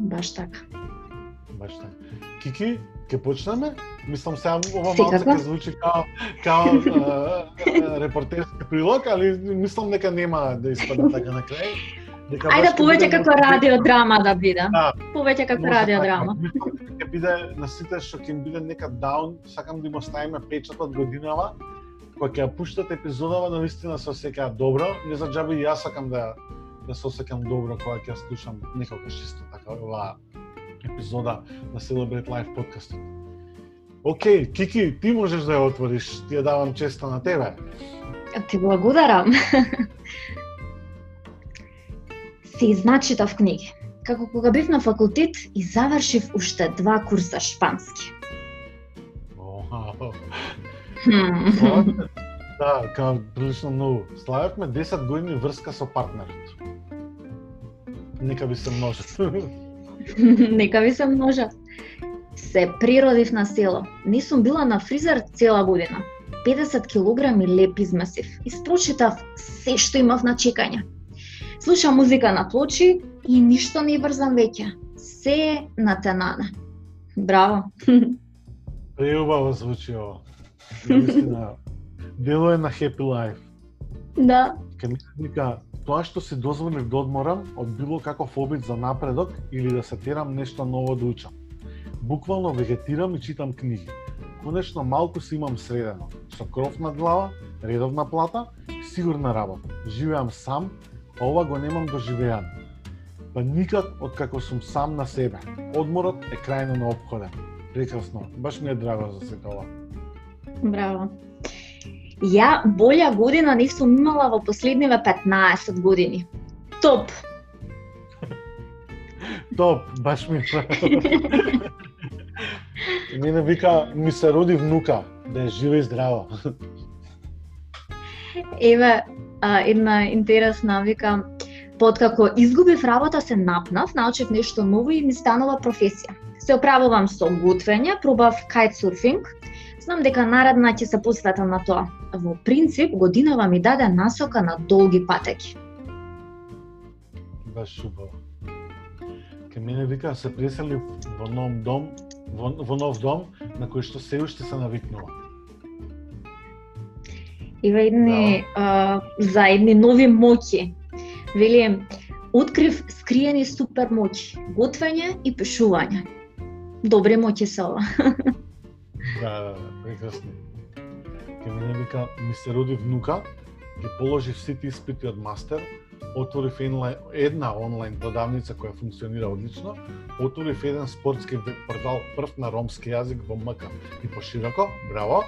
Баш 0.00 0.34
така. 0.34 0.58
Баш 1.50 1.72
така. 1.78 1.94
Кики, 2.42 2.78
ќе 3.08 3.20
почнеме? 3.22 3.74
Мислам 4.08 4.36
сега 4.36 4.58
ова 4.74 4.94
малце 4.98 5.22
ќе 5.22 5.36
звучи 5.46 5.74
као 5.78 6.02
као 6.42 6.72
а, 6.74 8.00
репортерски 8.02 8.66
прилог, 8.70 9.06
али 9.06 9.30
мислам 9.38 9.90
дека 9.94 10.10
нема 10.10 10.56
да 10.58 10.74
испадне 10.74 11.12
така 11.12 11.36
на 11.38 11.44
крај. 11.46 11.76
Дека 12.32 12.50
Ајде 12.56 12.72
повеќе 12.80 13.10
како 13.12 13.36
радиодрама 13.38 14.18
да 14.24 14.34
биде. 14.34 14.66
Да. 14.72 14.90
Повеќе 15.14 15.46
како 15.46 15.70
радиодрама. 15.70 16.34
така. 16.42 16.74
Ќе 16.98 17.10
биде 17.14 17.36
на 17.60 17.68
сите 17.68 18.00
што 18.00 18.18
ќе 18.18 18.34
биде 18.42 18.64
нека 18.64 18.88
даун, 18.88 19.38
сакам 19.46 19.80
да 19.80 19.86
им 19.86 19.94
оставиме 20.02 20.40
печатот 20.50 20.96
годинава, 20.96 21.52
кога 22.14 22.30
ќе 22.32 22.44
ја 22.44 22.50
пуштат 22.56 22.90
епизодава, 22.90 23.50
навистина 23.50 23.98
се 23.98 24.10
осеќаат 24.10 24.56
добро. 24.56 24.94
Не 25.06 25.16
за 25.16 25.26
џаби 25.32 25.58
и 25.58 25.66
јас 25.66 25.82
сакам 25.86 26.10
да 26.10 26.34
да 26.86 26.94
се 26.94 27.06
осеќам 27.08 27.44
добро 27.48 27.78
кога 27.80 27.96
ќе 28.02 28.12
ја 28.12 28.16
слушам 28.26 28.60
некогаш 28.76 29.20
исто 29.24 29.42
така 29.52 29.76
оваа 29.76 30.16
епизода 30.84 31.40
на 31.72 31.80
Celebrate 31.80 32.28
Life 32.28 32.54
подкастот. 32.54 33.00
Океј, 34.04 34.52
Кики, 34.52 35.00
ти 35.00 35.12
можеш 35.16 35.46
да 35.48 35.56
ја 35.56 35.70
отвориш. 35.70 36.10
Ти 36.28 36.36
ја 36.36 36.42
давам 36.44 36.74
честа 36.74 37.08
на 37.08 37.22
тебе. 37.22 37.54
Ти 38.48 38.58
благодарам. 38.58 39.32
Се 42.58 42.66
изначитав 42.66 43.36
книги. 43.36 43.72
Како 44.04 44.28
кога 44.28 44.50
бев 44.52 44.68
на 44.68 44.80
факултет 44.80 45.36
и 45.54 45.62
завршив 45.64 46.28
уште 46.36 46.68
два 46.76 47.00
курса 47.08 47.40
шпански. 47.40 48.12
Да, 52.58 52.92
као 52.96 53.18
прилично 53.34 53.70
многу. 53.70 54.02
Славевме 54.24 54.66
10 54.66 55.06
години 55.06 55.36
врска 55.36 55.72
со 55.72 55.86
партнерот. 55.86 56.54
Нека 58.20 58.46
ви 58.46 58.56
се 58.56 58.70
множат. 58.70 59.16
Нека 60.50 60.80
ви 60.80 60.94
се 60.94 61.06
множат. 61.06 61.52
Се 62.36 62.70
природив 62.80 63.32
на 63.32 63.46
село. 63.46 63.86
Не 64.06 64.20
сум 64.20 64.42
била 64.42 64.64
на 64.64 64.80
фризер 64.80 65.22
цела 65.34 65.64
година. 65.64 66.02
50 66.46 66.86
килограми 66.86 67.48
леп 67.48 67.78
измесив. 67.78 68.26
Испрочитав 68.44 69.20
се 69.36 69.76
што 69.76 69.98
имав 69.98 70.22
на 70.22 70.36
чекање. 70.36 70.84
Слушам 71.60 71.96
музика 71.96 72.32
на 72.32 72.48
плочи 72.48 73.00
и 73.28 73.40
ништо 73.40 73.82
не 73.82 73.98
врзам 73.98 74.36
веќе. 74.36 74.74
Се 74.96 75.34
е 75.34 75.68
на 75.78 76.00
тенане. 76.00 76.52
Браво. 77.16 77.72
Преубаво 78.96 79.52
звучи 79.52 79.96
ова. 79.96 80.23
Наистина, 80.88 81.50
дело 82.18 82.50
е 82.50 82.58
на 82.58 82.70
happy 82.70 82.98
life. 82.98 83.40
Да. 84.16 84.54
Ке 84.80 84.88
ми 84.88 84.96
вика, 85.18 85.58
тоа 85.86 86.04
што 86.04 86.20
си 86.20 86.36
дозволив 86.36 86.88
да 86.88 86.96
одморам 86.96 87.44
од 87.56 87.68
било 87.76 88.00
каков 88.00 88.36
обид 88.38 88.64
за 88.64 88.76
напредок 88.76 89.32
или 89.52 89.74
да 89.74 89.82
се 89.82 89.96
терам 89.96 90.34
нешто 90.34 90.64
ново 90.64 90.96
да 90.96 91.06
учам. 91.06 91.32
Буквално 92.02 92.52
вегетирам 92.52 93.14
и 93.14 93.20
читам 93.20 93.52
книги. 93.52 93.88
Конечно 94.42 94.84
малку 94.84 95.20
си 95.20 95.36
имам 95.36 95.58
средено, 95.58 96.08
со 96.36 96.44
кров 96.44 96.78
над 96.78 96.96
глава, 96.96 97.30
редовна 97.64 98.10
плата 98.10 98.46
сигурна 98.94 99.34
работа. 99.34 99.68
Живеам 99.88 100.30
сам, 100.30 100.70
а 101.20 101.26
ова 101.26 101.44
го 101.44 101.58
немам 101.58 101.86
доживеано. 101.86 102.48
Па 103.34 103.42
никак 103.42 104.02
од 104.02 104.14
како 104.14 104.40
сум 104.40 104.60
сам 104.62 104.94
на 104.96 105.06
себе. 105.06 105.40
Одморот 105.74 106.22
е 106.30 106.38
крајно 106.38 106.78
неопходен. 106.78 107.32
Прекрасно, 107.74 108.28
баш 108.36 108.60
ми 108.60 108.70
е 108.70 108.74
драго 108.74 109.10
за 109.10 109.26
сето 109.26 109.48
ова. 109.48 109.64
Браво. 110.64 111.08
Ја 112.22 112.64
болја 112.78 113.10
година 113.14 113.54
не 113.54 113.68
сум 113.68 113.96
имала 113.98 114.28
во 114.32 114.40
последниве 114.44 114.98
15 115.06 115.80
години. 115.80 116.26
Топ. 116.82 117.10
Топ, 119.56 119.82
баш 120.00 120.28
ми 120.28 120.42
Мене 123.18 123.42
вика, 123.42 123.92
ми 123.94 124.12
се 124.12 124.32
роди 124.32 124.56
внука, 124.56 125.02
да 125.28 125.42
е 125.42 125.48
жива 125.48 125.76
и 125.76 125.82
здрава. 125.82 126.24
Еве, 128.60 129.02
една 129.66 130.04
интересна 130.04 130.82
вика, 130.82 131.24
Подкако 131.78 132.28
изгубив 132.36 132.84
работа 132.84 133.20
се 133.20 133.36
напнав, 133.36 133.94
научив 133.94 134.30
нешто 134.30 134.64
ново 134.64 134.90
и 134.90 135.02
ми 135.02 135.12
станува 135.12 135.58
професија. 135.62 136.14
Се 136.38 136.54
оправувам 136.54 137.08
со 137.10 137.26
готвење, 137.42 137.96
пробав 138.02 138.38
кајтсурфинг. 138.52 139.26
Знам 139.84 140.00
дека 140.00 140.22
наредна 140.24 140.70
ќе 140.72 140.86
се 140.88 140.98
посветам 141.04 141.50
на 141.52 141.58
тоа. 141.68 141.82
Во 142.16 142.32
принцип, 142.44 142.94
годинава 142.96 143.44
ми 143.52 143.58
даде 143.60 143.88
насока 143.92 144.40
на 144.42 144.56
долги 144.68 145.02
патеки. 145.06 145.56
Баш 147.54 147.74
убаво. 147.84 148.16
Ке 149.52 149.60
мене 149.60 149.84
вика, 149.86 150.14
се 150.14 150.30
пресели 150.36 150.78
во 151.18 151.28
нов 151.28 151.58
дом, 151.66 151.90
во, 152.32 152.54
во 152.64 152.78
нов 152.80 153.00
дом, 153.02 153.26
на 153.60 153.68
кој 153.68 153.84
што 153.84 154.00
се 154.00 154.22
уште 154.24 154.48
се 154.48 154.56
навикнува. 154.56 155.04
Има 157.62 157.84
едни 157.84 158.40
а, 158.56 159.02
за 159.20 159.44
едни 159.52 159.74
нови 159.74 160.08
моќи. 160.08 160.70
Вели, 161.36 161.84
открив 162.32 162.80
скриени 162.88 163.44
супер 163.44 163.92
моќи, 163.92 164.48
готвење 164.56 165.12
и 165.24 165.34
пишување. 165.36 166.06
Добри 166.82 167.20
моќи 167.20 167.52
се 167.52 167.68
ова. 167.68 167.84
Да, 169.20 169.40
да, 169.40 169.52
да, 169.52 169.82
прекрасно. 169.84 170.30
Ке 171.44 171.50
мене 171.50 171.78
вика, 171.78 172.08
ми 172.28 172.34
се 172.34 172.54
роди 172.54 172.76
внука, 172.76 173.22
ги 173.80 173.86
положив 173.98 174.38
сите 174.38 174.66
испити 174.66 175.06
од 175.06 175.18
мастер, 175.18 175.62
отворив 176.16 176.60
енлайн, 176.60 176.94
една 177.12 177.50
онлайн 177.58 177.96
продавница 178.00 178.54
која 178.54 178.74
функционира 178.78 179.28
одлично, 179.28 179.74
отворив 180.20 180.64
еден 180.64 180.88
спортски 180.88 181.36
веб 181.36 181.56
портал 181.66 182.00
прв 182.16 182.38
на 182.38 182.50
ромски 182.52 182.94
јазик 182.94 183.22
во 183.28 183.36
МК 183.36 183.68
и 184.04 184.08
пошироко, 184.08 184.68
браво. 184.92 185.22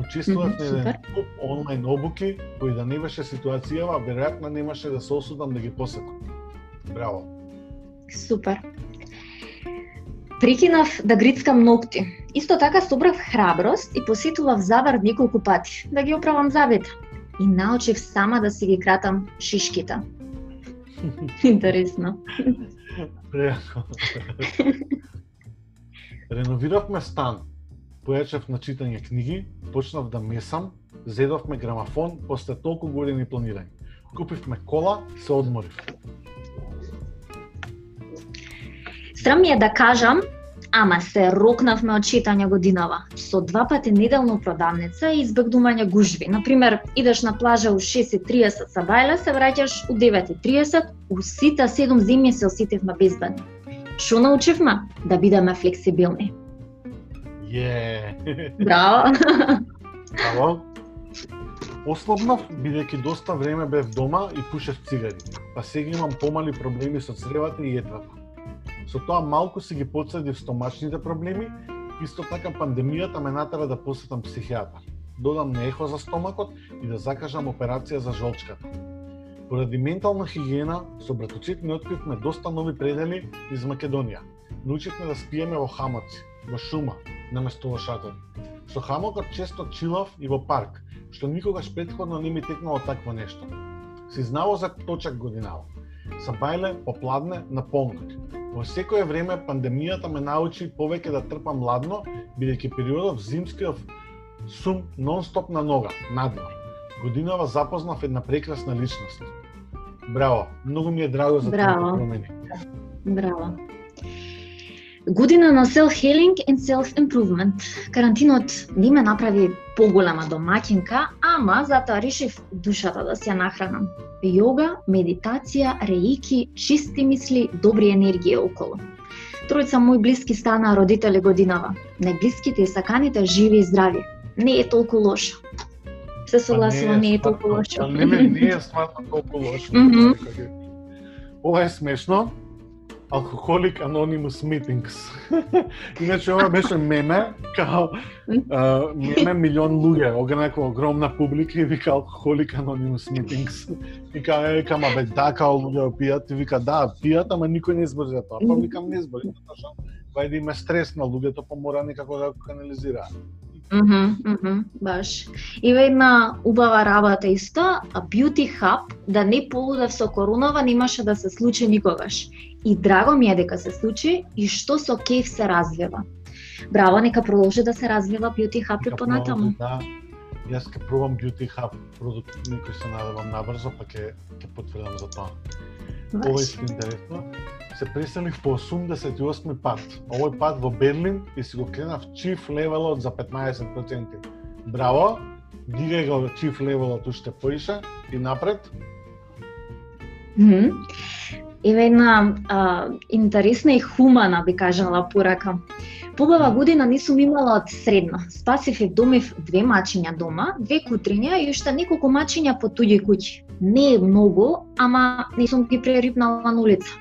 Учествував 0.00 0.58
на 0.58 0.66
еден 0.66 0.94
клуб 1.14 1.26
онлайн 1.42 1.86
обуки, 1.86 2.36
кој 2.60 2.74
да 2.74 2.86
не 2.86 2.98
беше 2.98 3.26
ситуацијава, 3.26 4.00
веројатно 4.06 4.48
немаше 4.48 4.90
да 4.90 5.00
се 5.00 5.14
осудам 5.14 5.52
да 5.54 5.60
ги 5.60 5.70
посетам. 5.70 6.20
Браво. 6.94 7.26
Супер. 8.10 8.58
Прекинав 10.40 10.88
да 11.04 11.16
грицкам 11.16 11.64
ногти. 11.64 12.06
Исто 12.34 12.58
така 12.58 12.80
собрав 12.80 13.16
храброст 13.16 13.96
и 13.96 14.04
посетував 14.06 14.60
завар 14.60 14.98
неколку 15.02 15.42
пати 15.42 15.88
да 15.92 16.02
ги 16.02 16.14
оправам 16.14 16.50
завета. 16.50 16.90
И 17.40 17.46
научив 17.46 17.98
сама 17.98 18.40
да 18.40 18.50
си 18.50 18.66
ги 18.66 18.78
кратам 18.78 19.28
шишките. 19.40 19.94
Интересно. 21.44 22.18
Пријатно. 23.32 23.84
Реновиравме 26.30 27.00
стан. 27.00 27.44
Појачев 28.04 28.48
на 28.48 28.58
читање 28.58 29.00
книги, 29.04 29.44
почнав 29.72 30.08
да 30.10 30.20
месам, 30.20 30.70
зедовме 31.06 31.56
грамафон 31.56 32.18
после 32.28 32.56
толку 32.56 32.88
години 32.88 33.26
планирање. 33.28 33.68
Купивме 34.16 34.56
кола, 34.66 35.02
се 35.20 35.32
одморив. 35.32 35.76
Срам 39.22 39.40
ми 39.40 39.50
е 39.50 39.56
да 39.56 39.70
кажам, 39.70 40.20
Ама 40.72 41.00
се 41.02 41.24
рокнавме 41.34 41.96
од 41.98 42.04
читање 42.06 42.46
годинава. 42.46 43.00
Со 43.18 43.40
два 43.42 43.64
пати 43.66 43.90
неделно 43.90 44.36
продавница 44.38 45.08
и 45.10 45.24
избегнување 45.24 45.88
гужви. 45.90 46.28
Например, 46.30 46.78
идеш 46.94 47.22
на 47.26 47.32
плажа 47.38 47.72
у 47.74 47.80
6.30 47.82 48.68
са 48.70 48.84
бајле, 48.86 49.16
се 49.18 49.34
враќаш 49.34 49.74
у 49.90 49.96
9.30, 49.98 50.92
у 51.10 51.18
сите 51.22 51.66
7 51.66 51.98
зими 51.98 52.32
се 52.32 52.46
осетивме 52.46 52.94
безбедни. 53.00 53.42
Што 53.98 54.20
научивме? 54.22 54.76
Да 55.04 55.18
бидеме 55.18 55.56
флексибилни. 55.58 56.30
Е. 57.50 58.14
Браво! 58.62 59.10
Браво. 60.14 60.52
Ослабнав, 61.86 62.46
бидејќи 62.62 63.02
доста 63.02 63.34
време 63.34 63.66
бев 63.66 63.90
дома 63.90 64.28
и 64.38 64.46
пушев 64.52 64.78
цигари. 64.86 65.18
Па 65.56 65.66
сега 65.66 65.98
имам 65.98 66.14
помали 66.20 66.52
проблеми 66.52 67.00
со 67.00 67.12
цревата 67.12 67.66
и 67.66 67.76
едвата. 67.76 68.19
Со 68.86 68.98
тоа 69.06 69.20
малку 69.20 69.60
си 69.60 69.74
ги 69.74 69.84
подсадив 69.84 70.38
стомачните 70.38 71.02
проблеми, 71.02 71.48
исто 72.02 72.22
така 72.22 72.50
пандемијата 72.50 73.20
ме 73.20 73.30
натера 73.30 73.66
да 73.66 73.76
посетам 73.76 74.22
психијатар. 74.22 74.80
Додам 75.18 75.52
на 75.52 75.64
ехо 75.64 75.86
за 75.86 75.98
стомакот 75.98 76.54
и 76.82 76.86
да 76.86 76.98
закажам 76.98 77.48
операција 77.48 77.96
за 77.96 78.12
жолчката. 78.12 78.68
Поради 79.48 79.78
ментална 79.78 80.26
хигиена, 80.26 80.84
со 81.00 81.14
братоците 81.14 81.66
ми 81.66 81.72
откривме 81.74 82.16
доста 82.16 82.50
нови 82.50 82.76
предели 82.78 83.28
из 83.52 83.64
Македонија. 83.64 84.20
Научивме 84.64 85.06
да 85.06 85.14
спиеме 85.14 85.58
во 85.58 85.66
хамоци, 85.66 86.22
во 86.48 86.58
шума, 86.58 86.94
наместо 87.32 87.68
во 87.68 87.78
шатори. 87.78 88.14
Со 88.68 88.80
хамокот 88.80 89.26
често 89.34 89.66
чилав 89.74 90.14
и 90.18 90.28
во 90.28 90.38
парк, 90.38 90.80
што 91.10 91.26
никогаш 91.26 91.74
предходно 91.74 92.20
не 92.20 92.30
ми 92.30 92.42
текнало 92.42 92.78
такво 92.86 93.12
нешто. 93.12 93.46
Си 94.10 94.22
знаво 94.22 94.56
за 94.56 94.68
точак 94.86 95.18
годинава. 95.18 95.64
Са 96.18 96.32
бајле 96.32 96.74
попладне 96.84 97.42
на 97.50 97.62
полнок. 97.62 98.04
Во 98.54 98.64
секое 98.64 99.04
време 99.04 99.38
пандемијата 99.46 100.08
ме 100.10 100.20
научи 100.20 100.66
повеќе 100.78 101.12
да 101.14 101.22
трпам 101.22 101.62
ладно, 101.62 102.02
бидејќи 102.38 102.74
периодов 102.76 103.22
зимскиот 103.22 103.78
сум 104.48 104.82
нон-стоп 104.98 105.48
на 105.48 105.62
нога, 105.62 105.90
надвор. 106.14 106.50
Годинава 107.02 107.46
запознав 107.46 108.02
една 108.02 108.20
прекрасна 108.20 108.74
личност. 108.74 109.22
Браво, 110.08 110.46
многу 110.64 110.90
ми 110.90 111.02
е 111.02 111.08
драго 111.08 111.40
за 111.40 111.50
твоите 111.50 111.74
промени. 111.74 112.28
Браво. 113.06 113.56
Година 115.10 115.52
на 115.52 115.66
self-healing 115.66 116.34
and 116.48 116.58
self-improvement. 116.58 117.52
Карантинот 117.90 118.66
не 118.76 118.90
ме 118.90 119.02
направи 119.02 119.48
поголема 119.76 120.22
домаќинка, 120.30 121.08
ама 121.20 121.64
затоа 121.66 121.98
решив 122.02 122.36
душата 122.52 123.02
да 123.04 123.16
се 123.16 123.34
нахранам. 123.34 123.88
Јога, 124.22 124.76
медитација, 124.86 125.72
реики, 125.88 126.46
чисти 126.54 127.02
мисли, 127.04 127.48
добри 127.62 127.90
енергии 127.90 128.36
околу. 128.38 128.78
Тројца 129.50 129.82
мои 129.82 129.98
блиски 129.98 130.34
станаа 130.34 130.76
родители 130.78 131.18
годинава. 131.18 131.74
Најблиските 131.98 132.62
и 132.62 132.66
саканите 132.70 133.26
живи 133.26 133.58
и 133.58 133.66
здрави. 133.66 134.04
Не 134.36 134.60
е 134.60 134.68
толку 134.68 134.96
лошо. 134.96 135.42
Се 136.26 136.38
согласувам, 136.38 137.00
не 137.00 137.14
е 137.14 137.18
толку 137.18 137.48
лошо. 137.48 137.82
Па 137.82 137.88
не, 137.88 138.06
не, 138.06 138.22
не 138.22 138.46
е 138.46 138.58
толку 139.10 139.38
лошо. 139.38 139.72
Мгм. 139.74 140.14
Ова 141.42 141.64
е 141.64 141.68
смешно. 141.68 142.30
Алкохолик 143.10 143.80
Anonymous 143.80 144.44
Meetings. 144.44 144.96
Иначе 146.00 146.32
ова 146.32 146.50
беше 146.50 146.76
меме, 146.76 147.32
као 147.56 147.88
а, 148.50 148.82
меме 148.94 149.34
милион 149.34 149.72
луѓе, 149.82 150.14
огнаква 150.14 150.66
огромна 150.66 151.16
публика 151.16 151.60
и 151.60 151.64
вика 151.64 151.90
алкохолик 151.90 152.52
Anonymous 152.52 153.10
Meetings. 153.10 153.76
И 154.14 154.22
као, 154.22 154.44
е, 154.44 154.64
кама 154.64 154.86
бе, 154.94 155.02
да, 155.02 155.32
као 155.34 155.58
луѓе 155.58 155.90
пијат, 155.98 156.30
и 156.30 156.34
вика, 156.34 156.60
да, 156.60 156.86
пијат, 157.02 157.26
ама 157.30 157.48
никој 157.48 157.82
не 157.82 157.82
избори 157.82 158.14
за 158.14 158.22
тоа. 158.22 158.38
Па 158.46 158.54
викам, 158.54 158.90
не 158.90 159.02
избори, 159.02 159.34
затоа 159.34 159.58
што 159.58 159.74
па 160.14 160.22
вајде 160.22 160.38
има 160.38 160.54
стрес 160.54 160.94
на 160.96 161.04
луѓето, 161.04 161.42
па 161.48 161.56
мора 161.56 161.82
некако 161.82 162.18
да 162.18 162.30
го 162.32 162.38
канализира. 162.46 163.06
Мгм, 163.72 164.64
баш. 164.82 165.28
Има 165.62 165.80
една 165.80 166.34
убава 166.44 166.84
работа 166.84 167.28
исто, 167.28 167.60
а 167.94 168.02
Beauty 168.02 168.60
Hub, 168.60 168.94
да 169.08 169.24
не 169.24 169.48
полудев 169.48 169.92
со 169.92 170.08
коронава, 170.08 170.62
немаше 170.62 171.04
да 171.04 171.16
се 171.16 171.30
случи 171.30 171.68
никогаш. 171.68 172.28
И 172.64 172.76
драго 172.76 173.16
ми 173.16 173.30
е 173.30 173.36
дека 173.36 173.58
се 173.58 173.70
случи 173.70 174.24
и 174.36 174.48
што 174.48 174.78
со 174.78 174.96
кеф 174.96 175.28
се 175.28 175.48
развива. 175.48 176.04
Браво, 176.70 177.00
нека 177.00 177.22
продолжи 177.22 177.62
да 177.62 177.72
се 177.74 177.88
развива 177.88 178.34
Beauty 178.36 178.60
Hub 178.66 178.86
и 178.86 178.96
понатаму. 178.96 179.54
Да, 179.58 179.80
јас 180.50 180.68
ќе 180.68 180.84
пробам 180.88 181.16
Beauty 181.16 181.48
Hub 181.48 181.72
продукт, 181.98 182.36
кој 182.44 182.74
се 182.76 182.92
надевам 182.92 183.32
набрзо, 183.32 183.72
па 183.78 183.88
ќе 183.88 184.12
ќе 184.12 184.52
потврдам 184.54 184.98
за 184.98 185.08
тоа. 185.08 185.30
Ова 186.14 186.40
е 186.42 186.46
интересно. 186.60 187.24
Се 187.78 187.86
преселив 187.94 188.42
по 188.42 188.58
88 188.58 189.56
пат. 189.62 189.80
Овој 190.10 190.36
пат 190.38 190.60
во 190.60 190.70
Берлин 190.70 191.22
и 191.36 191.42
си 191.42 191.56
го 191.56 191.64
кренав 191.64 192.04
чиф 192.14 192.50
левелот 192.50 193.00
за 193.02 193.10
15%. 193.10 194.20
Браво! 194.66 195.18
Дигај 195.70 196.06
го 196.08 196.28
чиф 196.36 196.60
левелот 196.60 197.06
уште 197.06 197.30
поише 197.30 197.80
и 198.12 198.18
напред. 198.18 198.70
Мгм. 200.36 200.84
Еве 201.64 201.86
една 201.86 202.34
а, 202.48 202.88
интересна 203.10 203.72
и 203.72 203.80
хумана, 203.80 204.42
би 204.46 204.56
кажала, 204.56 205.08
порака. 205.08 205.58
Побава 206.16 206.50
година 206.50 206.86
не 206.86 206.98
сум 206.98 207.18
имала 207.18 207.56
од 207.56 207.70
средно. 207.70 208.18
Спасив 208.30 208.80
и 208.80 208.88
домив 208.88 209.34
две 209.38 209.60
мачиња 209.64 210.16
дома, 210.16 210.54
две 210.58 210.80
кутриња 210.84 211.38
и 211.40 211.50
уште 211.50 211.72
неколку 211.72 212.08
мачиња 212.12 212.58
по 212.60 212.68
туѓи 212.68 212.98
куќи. 213.04 213.44
Не 213.60 213.94
е 213.94 213.98
многу, 213.98 214.66
ама 214.78 215.28
не 215.38 215.46
сум 215.46 215.64
ги 215.68 215.80
прерипнала 215.80 216.52
на 216.52 216.60
улица. 216.60 216.96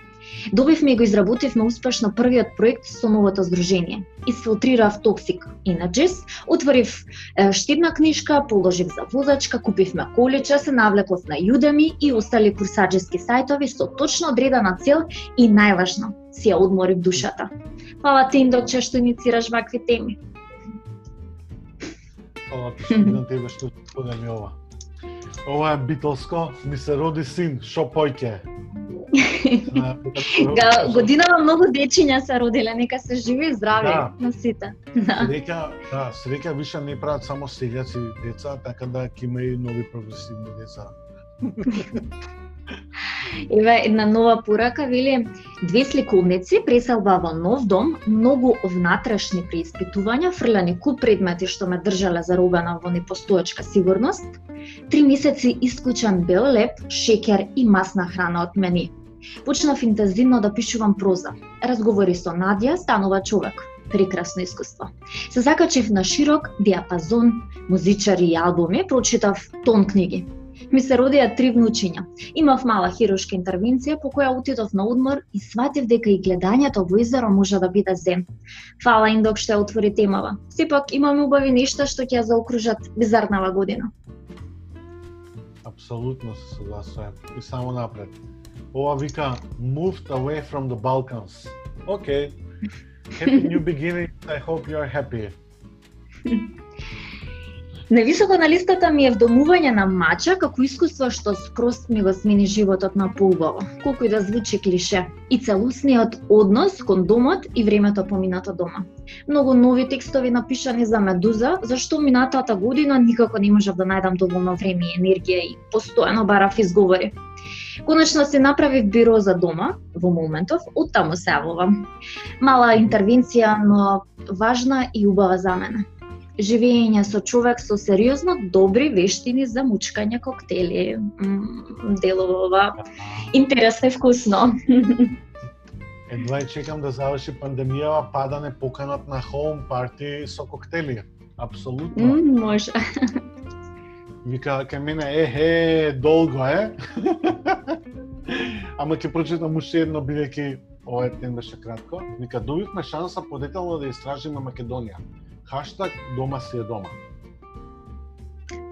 Добивме 0.54 0.92
и 0.92 0.96
го 0.96 1.04
изработивме 1.04 1.64
успешно 1.64 2.12
првиот 2.16 2.48
проект 2.58 2.86
со 2.86 3.10
новото 3.10 3.44
здружение. 3.44 4.04
Изфилтрирав 4.28 5.02
Toxic 5.04 5.40
Energies, 5.68 6.24
отворив 6.48 7.06
е, 7.36 7.52
штедна 7.52 7.94
книжка, 7.94 8.46
положив 8.50 8.88
за 8.88 9.04
возачка, 9.14 9.62
купивме 9.62 10.08
колича, 10.16 10.60
се 10.60 10.72
навлеков 10.72 11.28
на 11.28 11.36
Udemy 11.36 11.96
и 12.02 12.14
остали 12.14 12.54
курсаджески 12.54 13.20
сајтови 13.20 13.68
со 13.68 13.88
точно 13.88 14.30
одредена 14.30 14.78
цел 14.82 15.04
и 15.38 15.50
најважно, 15.50 16.14
си 16.32 16.50
ја 16.50 16.60
одморив 16.60 17.00
душата. 17.00 17.50
Фала 18.02 18.30
ти, 18.30 18.38
Индокче, 18.38 18.82
што 18.82 18.98
иницираш 18.98 19.50
вакви 19.50 19.80
теми. 19.86 20.20
Фала 22.50 22.72
ти 22.78 22.84
што 22.84 23.00
на 23.06 23.26
тебе 23.28 23.50
што 23.50 23.72
сподели 23.92 24.28
ова. 24.28 24.59
Ова 25.48 25.72
е 25.72 25.78
битолско, 25.78 26.52
ми 26.66 26.78
се 26.78 26.98
роди 26.98 27.24
син, 27.26 27.60
шо 27.64 27.88
појке. 27.90 28.40
Га, 30.56 30.94
годинава 30.94 31.40
многу 31.44 31.70
дечиња 31.74 32.20
се 32.26 32.40
родиле, 32.40 32.76
нека 32.76 33.00
се 33.00 33.16
живи 33.16 33.48
и 33.50 33.54
здрави 33.54 33.88
Да. 33.88 34.12
на 34.20 34.32
сите. 34.32 34.74
Да. 34.96 35.26
Среќа, 35.26 35.60
да, 35.92 36.04
среќа 36.24 36.54
више 36.58 36.82
не 36.82 37.00
прават 37.00 37.24
само 37.26 37.48
селјаци 37.48 38.04
деца, 38.24 38.58
така 38.64 38.86
да 38.86 39.08
ќе 39.10 39.24
има 39.24 39.42
и 39.42 39.58
нови 39.58 39.88
прогресивни 39.92 40.54
деца. 40.60 40.90
Ева 43.60 43.76
една 43.86 44.06
нова 44.06 44.42
порака 44.46 44.88
вели 44.88 45.28
две 45.64 45.86
сликовници 45.86 46.62
преселба 46.66 47.20
во 47.24 47.34
нов 47.34 47.66
дом, 47.68 47.96
многу 48.08 48.56
внатрешни 48.64 49.44
преиспитувања, 49.52 50.32
фрлани 50.36 50.78
куп 50.80 51.02
предмети 51.02 51.48
што 51.48 51.68
ме 51.68 51.82
држале 51.84 52.24
заробена 52.24 52.80
во 52.84 52.92
непостоечка 52.94 53.64
сигурност, 53.64 54.40
три 54.90 55.04
месеци 55.04 55.58
исклучен 55.62 56.24
бел 56.26 56.52
леп, 56.54 56.80
шекер 56.90 57.48
и 57.56 57.66
масна 57.66 58.08
храна 58.08 58.44
од 58.44 58.56
мене. 58.56 58.90
Почнав 59.46 59.84
интензивно 59.84 60.42
да 60.42 60.54
пишувам 60.54 60.96
проза. 60.96 61.34
Разговори 61.64 62.16
со 62.16 62.32
Надја 62.32 62.78
станува 62.78 63.22
човек. 63.24 63.64
Прекрасно 63.92 64.44
искуство. 64.44 64.90
Се 65.30 65.42
закачив 65.42 65.90
на 65.90 66.04
широк 66.04 66.50
диапазон 66.60 67.42
музичари 67.70 68.26
и 68.26 68.36
албуми, 68.36 68.84
прочитав 68.88 69.50
тон 69.66 69.86
книги. 69.86 70.26
Ми 70.72 70.82
се 70.84 70.98
родија 71.00 71.30
три 71.38 71.50
внучиња. 71.56 72.04
Имав 72.36 72.66
мала 72.68 72.90
хируршка 72.92 73.36
интервенција 73.38 73.96
по 74.02 74.12
која 74.14 74.34
отидов 74.38 74.74
на 74.74 74.86
одмор 74.92 75.22
и 75.34 75.40
сватив 75.40 75.88
дека 75.88 76.12
и 76.12 76.20
гледањето 76.26 76.84
во 76.90 77.00
езеро 77.00 77.30
може 77.32 77.60
да 77.64 77.70
биде 77.70 77.96
зен. 77.96 78.26
Фала 78.84 79.10
Индок 79.10 79.40
што 79.40 79.54
ја 79.54 79.64
отвори 79.64 79.94
темава. 79.96 80.36
Сепак 80.50 80.94
имаме 80.94 81.24
убави 81.24 81.52
нешта 81.56 81.88
што 81.88 82.04
ќе 82.04 82.20
ја 82.20 82.28
заокружат 82.32 82.92
бизарнава 82.98 83.52
година. 83.56 83.92
Апсолутно 85.66 86.36
се 86.36 86.56
согласувам. 86.56 87.14
И 87.38 87.42
само 87.42 87.72
напред. 87.72 88.10
Ова 88.74 88.96
вика 88.96 89.36
moved 89.62 90.10
away 90.10 90.44
from 90.52 90.68
the 90.70 90.76
Balkans. 90.76 91.48
Okay. 91.88 92.32
Happy 93.20 93.42
new 93.48 93.60
beginning. 93.60 94.12
I 94.28 94.38
hope 94.38 94.68
you 94.68 94.78
are 94.78 94.90
happy. 94.98 95.30
Нависоко 97.92 98.38
на 98.38 98.46
листата 98.50 98.92
ми 98.94 99.08
е 99.08 99.12
вдомување 99.16 99.70
на 99.74 99.88
мача 99.90 100.36
како 100.38 100.62
искуство 100.62 101.08
што 101.10 101.32
скрос 101.34 101.80
ми 101.90 102.04
го 102.06 102.12
смени 102.14 102.46
животот 102.46 102.94
на 103.02 103.08
поубаво, 103.18 103.64
колку 103.84 104.06
и 104.06 104.12
да 104.14 104.20
звучи 104.22 104.60
клише, 104.62 105.02
и 105.34 105.40
целосниот 105.48 106.20
однос 106.30 106.78
кон 106.86 107.08
домот 107.10 107.48
и 107.56 107.64
времето 107.64 108.06
поминато 108.06 108.54
дома. 108.54 108.86
Многу 109.28 109.58
нови 109.58 109.88
текстови 109.90 110.30
напишани 110.30 110.86
за 110.86 111.00
Медуза, 111.00 111.58
зашто 111.64 112.02
минатата 112.02 112.56
година 112.56 113.00
никако 113.00 113.42
не 113.42 113.52
можев 113.52 113.76
да 113.76 113.90
најдам 113.90 114.22
доволно 114.22 114.54
време 114.54 114.86
и 114.86 115.02
енергија 115.02 115.42
и 115.50 115.58
постојано 115.74 116.30
барав 116.30 116.60
изговори. 116.60 117.12
Конечно 117.88 118.26
се 118.26 118.40
направив 118.40 118.86
биро 118.86 119.18
за 119.20 119.34
дома 119.34 119.74
во 119.96 120.14
моментов, 120.14 120.62
оттаму 120.76 121.18
се 121.18 121.32
јавувам. 121.32 121.88
Мала 122.42 122.76
интервенција, 122.78 123.58
но 123.66 124.04
важна 124.30 124.92
и 124.94 125.08
убава 125.08 125.38
за 125.38 125.56
мене 125.56 125.90
живење 126.40 127.04
со 127.04 127.20
човек 127.20 127.60
со 127.60 127.78
сериозно 127.78 128.36
добри 128.54 128.90
вештини 128.96 129.46
за 129.48 129.64
мучкање 129.68 130.20
коктели. 130.24 130.98
делово 132.02 132.46
ова 132.48 132.86
интересно 133.34 133.88
и 133.88 133.92
вкусно. 133.92 134.56
Едва 136.12 136.40
и 136.40 136.48
чекам 136.48 136.82
да 136.82 136.92
заврши 136.92 137.32
пандемијава, 137.32 138.08
па 138.14 138.28
да 138.28 138.40
не 138.40 138.54
поканат 138.54 139.08
на 139.08 139.22
хоум 139.22 139.60
парти 139.70 140.28
со 140.28 140.46
коктели. 140.46 141.04
Апсолутно. 141.38 142.16
Mm, 142.16 142.40
може. 142.40 142.72
Вика, 144.26 144.66
кај 144.66 144.80
мене, 144.80 145.06
е, 145.06 145.94
долго 145.94 146.44
е. 146.44 146.76
Ама 148.82 148.96
ќе 148.96 149.12
прочитам 149.14 149.56
уште 149.56 149.86
едно, 149.86 150.02
бидејќи 150.02 150.58
овој 150.86 151.14
ден 151.22 151.36
беше 151.36 151.62
кратко. 151.62 152.02
Вика, 152.20 152.40
добивме 152.40 152.84
шанса 152.84 153.22
подетелно 153.30 153.78
да 153.78 153.88
истражиме 153.88 154.42
Македонија 154.44 154.98
хаштаг 155.50 155.92
дома 156.16 156.40
си 156.40 156.58
е 156.58 156.64
дома. 156.64 156.90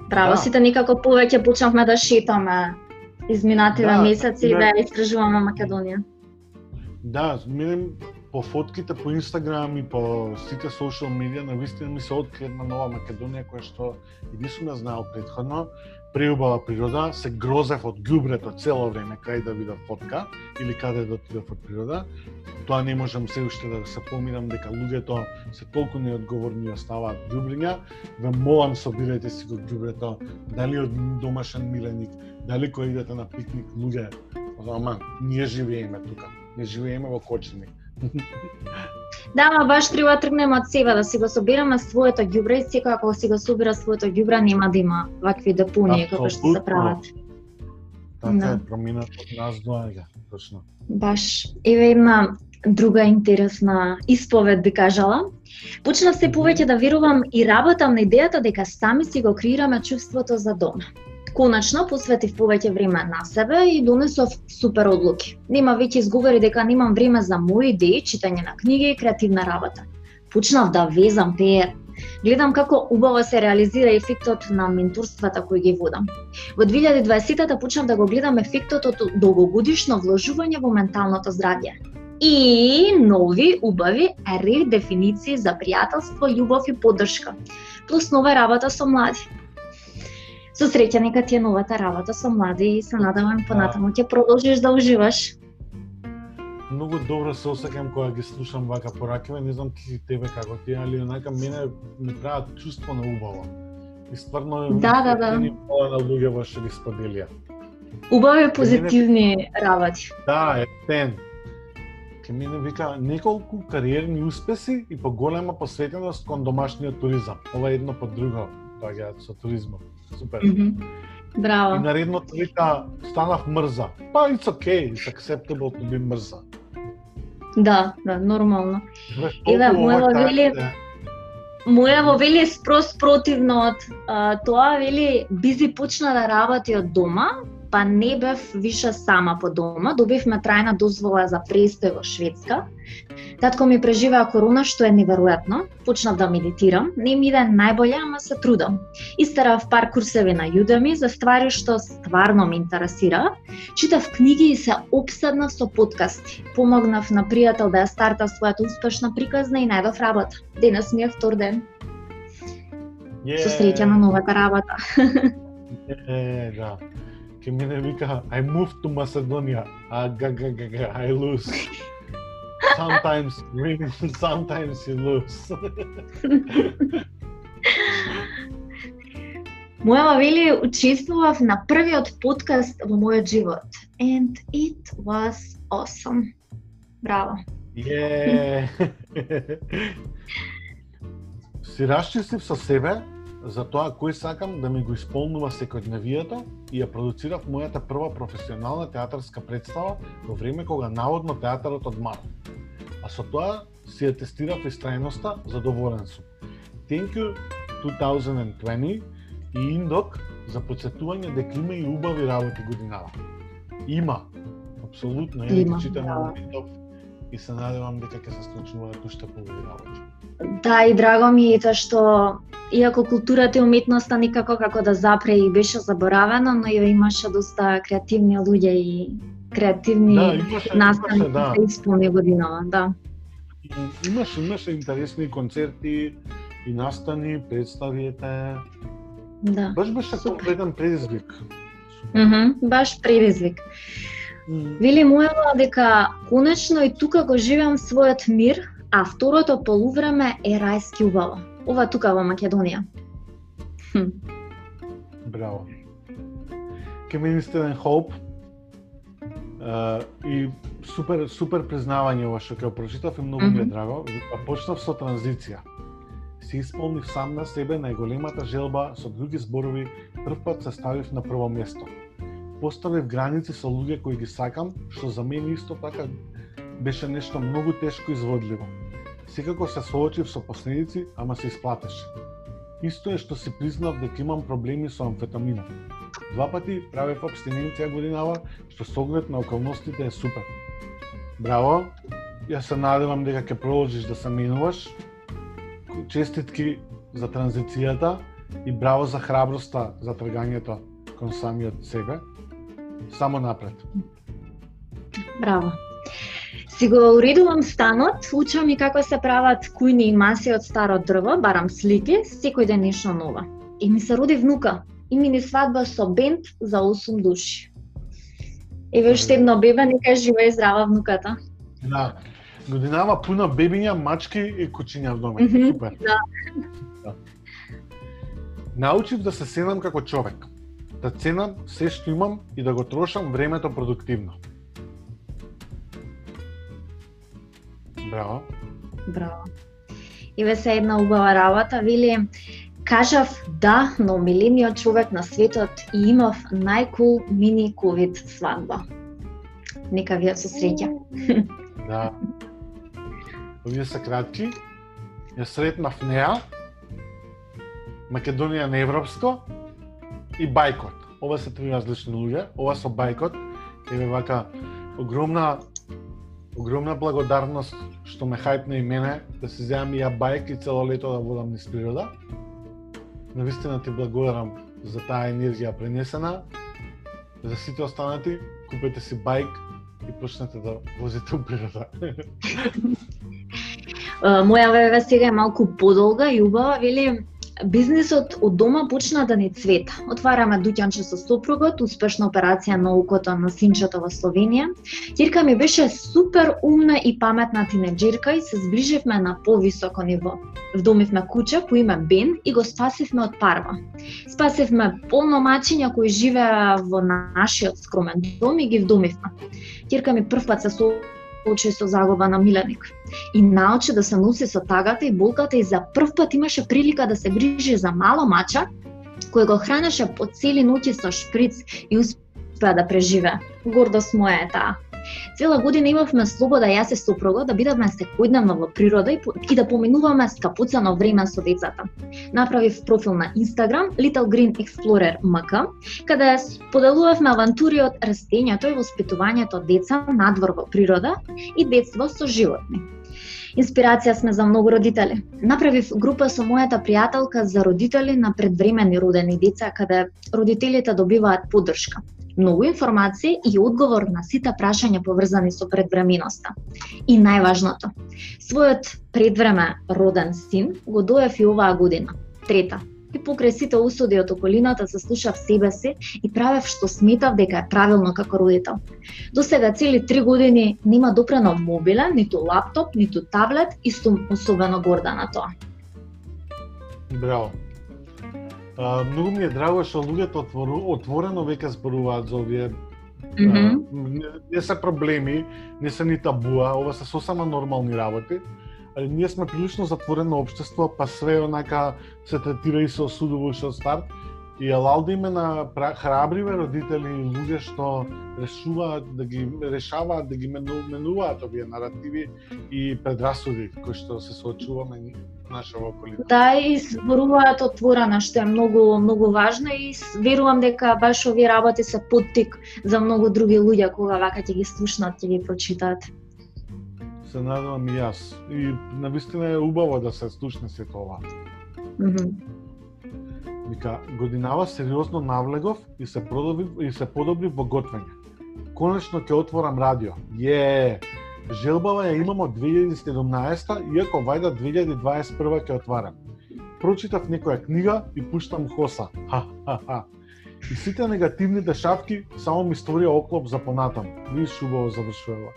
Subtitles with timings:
[0.09, 0.37] Браво, да.
[0.37, 2.75] сите никако повеќе почнавме да шетаме
[3.29, 6.03] изминативе да, месеци и да истражуваме Македонија.
[7.03, 7.89] Да, минем
[8.31, 12.63] по фотките по Инстаграм и по сите социјал медија, на вистина ми се откри една
[12.63, 13.93] нова Македонија која што
[14.31, 15.67] и нисум ја знаел предходно
[16.17, 20.23] преубава природа, се грозев од ѓубрето цело време кај да видам фотка
[20.57, 21.99] или каде да отидов од природа.
[22.65, 25.19] Тоа не можам се уште да се помирам дека луѓето
[25.53, 27.75] се толку неодговорни и оставаат ѓубриња.
[28.17, 30.15] Ве молам собирајте си го ѓубрето,
[30.57, 32.09] дали од домашен миленик,
[32.49, 34.09] дали кој идете на пикник луѓе.
[34.65, 37.69] Ама ние живееме тука, не живееме во кочни.
[39.35, 42.65] Да, ма баш треба да тргнеме од себе да си го собираме своето ѓубре и
[42.65, 46.63] секој ако си го собира своето ѓубре нема да има вакви депонии како што се
[46.65, 47.05] прават.
[48.21, 48.51] Така да.
[48.55, 50.63] е проминат од нас доаѓа, точно.
[50.89, 55.29] Баш, еве има друга интересна исповед би кажала.
[55.83, 60.37] Почнав се повеќе да верувам и работам на идејата дека сами си го креираме чувството
[60.37, 60.81] за дом.
[61.37, 65.35] Конечно, посветив повеќе време на себе и донесов супер одлуки.
[65.53, 69.85] Нема веќе изговори дека немам време за мои идеи, читање на книги и креативна работа.
[70.33, 71.75] Почнав да везам пеер.
[72.23, 76.09] Гледам како убаво се реализира ефектот на менторствата кои ги водам.
[76.57, 81.77] Во 2020-та почнав да го гледам ефектот од долгогодишно вложување во менталното здравје.
[82.19, 84.09] И нови, убави,
[84.41, 87.37] редефиниции за пријателство, љубов и поддршка.
[87.87, 89.36] Плюс нова работа со млади
[90.57, 94.61] со среќа нека ти е новата работа со млади и се надевам понатаму ќе продолжиш
[94.63, 95.37] да уживаш.
[96.71, 100.73] Многу добро се осеќам кога ги слушам вака поракиве, не знам ти тебе како ти,
[100.73, 101.67] али онака мене
[101.99, 103.45] ми прават чувство на убаво.
[104.11, 105.29] И стварно да, да, да.
[105.39, 107.27] ни на луѓе во што ги споделија.
[108.11, 109.51] Убави позитивни мене...
[109.61, 110.09] работи.
[110.25, 111.13] Да, е тен.
[112.25, 117.37] Ке мене вика неколку кариерни успеси и поголема посветеност кон домашниот туризам.
[117.55, 118.49] Ова едно по друго
[118.81, 119.96] доаѓаат со туризмот.
[120.15, 120.41] Супер.
[120.43, 120.83] Mm -hmm.
[121.37, 121.75] Браво.
[121.75, 123.87] И наредното вика, станав мрза.
[124.13, 126.37] Па, it's okay, it's acceptable to be мрза.
[127.57, 128.81] Да, да, нормално.
[129.47, 130.53] Еве, мојава вели,
[131.67, 133.85] мојава вели спрос противно од
[134.45, 137.27] тоа, вели, Бизи почна да работи од дома,
[137.71, 142.65] па не бев више сама по дома, добивме трајна дозвола за престој во Шведска.
[143.41, 145.67] Татко ми преживеа корона, што е неверојатно.
[145.85, 148.79] Почнав да медитирам, не ми иде најболje, ама се трудам.
[149.21, 153.35] Истарав пар курсеви на Udemy за ствари што стварно ме интересира.
[153.75, 156.43] Читав книги и се обседнав со подкасти.
[156.55, 160.41] Помогнав на пријател да ја старта својата успешна приказна и најдов работа.
[160.61, 161.61] Денес ми е втор ден.
[163.25, 163.37] Yeah.
[163.37, 164.81] Со среќа на новата работа.
[166.07, 166.77] Е, да
[167.43, 169.63] ке мене вика, I moved to Macedonia.
[169.89, 171.45] А га га га га, I lose.
[172.77, 175.37] Sometimes win, sometimes you lose.
[179.87, 186.33] Моја вели учествував на првиот подкаст во мојот живот and it was awesome.
[187.01, 187.37] Браво.
[187.73, 188.69] Yeah.
[191.63, 193.01] Си расчистив со себе
[193.45, 198.85] за тоа кој сакам да ми го исполнува секојдневието и ја продуцирав мојата прва професионална
[198.91, 202.21] театарска представа во време кога наводно театарот одмара.
[203.03, 206.25] А со тоа си ја тестирав истрајноста, задоволен сум.
[206.89, 207.35] Thank you
[207.83, 209.01] 2020
[209.55, 213.11] и Индок за подсетување дека има и убави работи годинава.
[213.87, 214.21] Има.
[214.83, 215.45] Апсолутно.
[215.45, 215.79] Има.
[215.81, 216.65] Читам Индок
[217.31, 220.01] и се надевам дека ќе се случуваат уште поубави работи.
[220.63, 222.01] Да, и драго ми е тоа што
[222.71, 227.81] иако културата и уметноста никако како да запре и беше заборавена, но и имаше доста
[227.83, 229.09] креативни луѓе и
[229.55, 231.53] креативни да, настани да.
[231.55, 232.93] се исполни годинава, да.
[234.07, 236.15] Имаше, имаше интересни концерти
[236.67, 238.55] и настани, представиете,
[239.43, 239.73] Да.
[239.75, 240.15] Баш беше
[240.47, 241.33] еден предизвик.
[242.15, 243.61] Мгм, баш предизвик.
[244.81, 251.03] Вели Моела дека конечно и тука го живеам својот мир, а второто полувреме е рајски
[251.03, 251.39] убаво.
[251.67, 252.83] Ова тука во Македонија.
[253.91, 254.07] Хм.
[255.27, 255.67] Браво.
[257.09, 257.75] Ке ми Стивен
[260.25, 260.49] И
[260.83, 263.69] супер супер признавање ова што ќе го прочитав и многу ми е Мгм.
[263.69, 264.05] драго.
[264.33, 265.59] А почнав со транзиција.
[266.41, 269.87] Си исполнив сам на себе најголемата желба со други зборови,
[270.25, 271.85] прв пат се ставив на прво место.
[272.61, 276.07] Поставив граници со луѓе кои ги сакам, што за мене исто така
[276.79, 278.65] беше нешто многу тешко изводливо.
[279.27, 282.05] Секако се соочив со последици, ама се исплатеше.
[282.83, 285.67] Исто е што си признав дека имам проблеми со амфетаминот.
[286.33, 288.39] Два пати правев абстиненција годинава,
[288.69, 290.43] што со оглед на околностите е супер.
[291.39, 291.85] Браво!
[292.49, 294.87] Јас се надевам дека ќе продолжиш да се минуваш.
[296.07, 296.77] Честитки
[297.13, 298.17] за транзицијата
[298.65, 300.79] и браво за храброста за тргањето
[301.17, 302.19] кон самиот себе.
[303.17, 303.73] Само напред.
[305.41, 305.71] Браво.
[306.77, 311.39] Си го уредувам станот, учам и како се прават кујни и маси од старо дрво,
[311.41, 313.41] барам слики, секој ден нешто ново.
[313.79, 317.71] И ми се роди внука, и мини свадба со бенд за 8 души.
[318.93, 321.37] Еве уште едно бебе, нека е жива и здрава внуката.
[321.83, 322.13] Да.
[322.69, 325.33] Годинава пуна бебиња, мачки и кучиња в.
[325.39, 325.95] Мгм, Супер.
[326.01, 326.17] да.
[327.03, 327.13] Да.
[328.77, 330.45] Научив да се сенам како човек.
[331.01, 334.33] Да ценам се што имам и да го трошам времето продуктивно.
[338.09, 338.41] Браво.
[339.07, 339.43] Браво.
[340.37, 342.27] Еве се една убава работа, вели
[342.87, 348.85] Кажав да на омилениот човек на светот и имав најкул мини ковид свадба.
[349.91, 350.87] Нека ви со среќа.
[351.87, 352.11] Да.
[353.67, 354.47] Овие се кратки.
[355.35, 356.39] Ја сретнав неа.
[358.11, 359.37] Македонија на европско
[360.39, 360.95] и Бајкот.
[361.21, 362.47] Ова се три различни луѓе.
[362.55, 363.35] Ова со Бајкот
[363.91, 364.45] е вака
[364.97, 365.59] огромна
[366.55, 370.87] огромна благодарност што ме хајпна и мене да се земам и ја бајк и цело
[370.87, 372.07] лето да водам низ природа.
[373.35, 374.51] Навистина ти благодарам
[374.83, 376.41] за таа енергија пренесена.
[377.43, 379.47] За сите останати, купете си байк
[380.09, 381.85] и почнете да возите у природа.
[384.21, 387.25] Моја ВВ сега е малку подолга и убава, вели
[387.63, 389.95] Бизнисот од дома почна да ни цвета.
[390.11, 394.67] Отвараме дуќанче со сопругот, успешна операција на окото на синчето во Словенија.
[395.17, 400.37] Тирка ми беше супер умна и паметна тинеџерка и се зближивме на повисоко ниво.
[400.75, 403.77] Вдомивме куче по име Бен и го спасивме од парва.
[404.29, 409.33] Спасивме полно мачиња кои живеа во нашиот скромен дом и ги вдомивме.
[409.89, 410.91] Тирка ми првпат се со
[411.47, 412.91] почесто загуба на миленик
[413.33, 417.07] и научи да се носи со тагата и болката и за прв пат имаше прилика
[417.07, 418.67] да се грижи за мало мача
[419.31, 423.37] кој го хранеше по цели ноќи со шприц и успеа да преживе.
[423.65, 424.75] Гордост моја е таа.
[425.37, 429.19] Цела година имавме слобода јас и сопругот да бидеме секојдневно во природа и,
[429.51, 431.85] и да поминуваме скапуцано време со децата.
[432.33, 435.63] Направив профил на Instagram Little Green Explorer MK,
[436.09, 441.15] каде споделувавме авантури од растењето и воспитувањето деца надвор во природа
[441.55, 442.81] и детство со животни.
[443.57, 445.21] Инспирација сме за многу родители.
[445.41, 452.03] Направив група со мојата пријателка за родители на предвремени родени деца, каде родителите добиваат поддршка
[452.37, 456.53] многу информации и одговор на сите прашања поврзани со предвременоста.
[457.07, 457.91] И најважното,
[458.41, 462.15] својот предвреме роден син го доев и оваа година,
[462.47, 462.79] трета.
[463.13, 467.63] И покрај сите усуди од околината се слушав себе си и правев што сметав дека
[467.63, 468.81] е правилно како родител.
[469.33, 474.81] До сега цели три години нема допрено мобилен, ниту лаптоп, ниту таблет и сум особено
[474.81, 475.55] горда на тоа.
[477.21, 477.51] Браво.
[478.77, 482.69] А, многу ми е драго што луѓето отвору, отворено веќе зборуваат за овие
[483.17, 483.83] Mm -hmm.
[483.93, 485.45] а, не, не се проблеми,
[485.81, 488.39] не се ни табуа, ова се сосема нормални работи.
[488.95, 491.93] Ali ние сме прилично затворено општество, па све онака
[492.25, 494.03] се третира и се осудува уште од старт.
[494.59, 498.05] И алал да име на храбриве родители и луѓе што
[498.41, 502.29] решуваат да ги решаваат да ги мену- менуваат овие наративи
[502.71, 505.13] и предрасуди кои што се соочуваме
[505.49, 506.17] наша околина.
[506.29, 511.83] Да, и зборуваат отворено, што е многу многу важно и верувам дека баш овие работи
[511.83, 516.09] се поттик за многу други луѓе кога вака ќе ги слушнат, ќе ги прочитаат.
[517.31, 518.33] Се надевам и јас.
[518.49, 521.19] И навистина е убаво да се слушне се тоа.
[521.99, 522.31] Мгм.
[523.69, 528.11] Вика, годинава сериозно навлегов и се продобив и се подобрив во готвење.
[528.77, 530.13] Конечно ќе отворам радио.
[530.37, 530.99] Је!
[531.51, 536.13] Желбава ја имам од 2017, иако вајда 2021 ќе отварам.
[536.81, 539.07] прочитав некоја книга и пуштам хоса.
[539.31, 540.03] Ха, ха, ха.
[540.71, 544.05] И сите негативни дешавки само ми створија оклоп за понатам.
[544.33, 545.49] Видиш убаво завршува.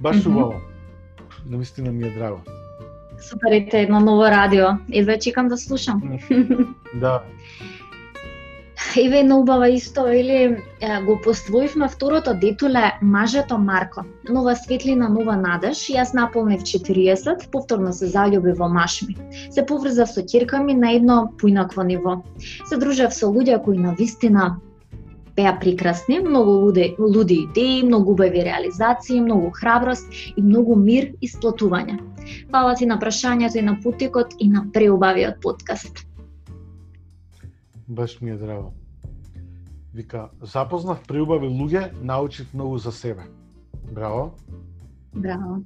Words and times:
Баш 0.00 0.16
Мгм. 0.24 0.36
убаво. 0.36 0.60
Навистина 1.46 1.92
ми 1.92 2.06
е 2.06 2.10
драго. 2.10 2.40
Супер, 3.20 3.50
ете 3.52 3.80
едно 3.80 4.00
ново 4.00 4.22
радио. 4.22 4.64
Едва 4.92 5.18
чекам 5.18 5.48
да 5.48 5.56
слушам. 5.56 6.18
Да, 6.94 7.22
Еве 8.98 9.18
една 9.18 9.38
убава 9.38 9.68
исто, 9.68 10.08
или 10.08 10.32
е, 10.32 10.56
го 11.06 11.20
поствоивме 11.24 11.88
второто 11.88 12.34
детуле 12.34 12.92
мажето 13.02 13.58
Марко. 13.58 14.00
Нова 14.28 14.56
светлина, 14.56 15.08
нова 15.08 15.36
надеж. 15.36 15.82
Јас 15.92 16.14
наполнев 16.14 16.62
40, 16.64 17.50
повторно 17.52 17.92
се 17.92 18.08
заљубив 18.08 18.56
во 18.56 18.68
маш 18.72 19.02
ми. 19.02 19.16
Се 19.50 19.66
поврзав 19.66 20.08
со 20.08 20.24
кирка 20.24 20.62
ми 20.62 20.74
на 20.74 20.92
едно 20.96 21.32
поинакво 21.38 21.82
ниво. 21.82 22.22
Се 22.40 22.76
дружев 22.76 23.12
со 23.12 23.28
луѓе 23.28 23.60
кои 23.64 23.76
на 23.76 23.92
вистина 23.92 24.56
беа 25.36 25.58
прекрасни, 25.60 26.20
многу 26.20 26.50
луди, 26.64 26.94
луди 26.98 27.44
идеи, 27.50 27.82
многу 27.82 28.12
убави 28.12 28.44
реализации, 28.44 29.20
многу 29.20 29.50
храброст 29.50 30.08
и 30.36 30.42
многу 30.42 30.76
мир 30.76 31.12
и 31.20 31.28
сплотување. 31.28 32.00
Фала 32.50 32.74
ти 32.74 32.86
на 32.86 32.96
прашањето 32.96 33.60
и 33.60 33.62
на 33.62 33.76
путикот 33.82 34.34
и 34.38 34.48
на 34.48 34.64
преубавиот 34.72 35.40
подкаст. 35.42 36.06
баш 37.88 38.20
ми 38.20 38.30
е 38.30 38.36
драго. 38.36 38.72
Вика, 39.96 40.26
запознав 40.44 40.98
преубави 41.08 41.48
луѓе, 41.48 41.88
научив 42.04 42.50
многу 42.54 42.78
за 42.78 42.92
себе. 42.92 43.22
Браво. 43.92 44.34
Браво. 45.14 45.62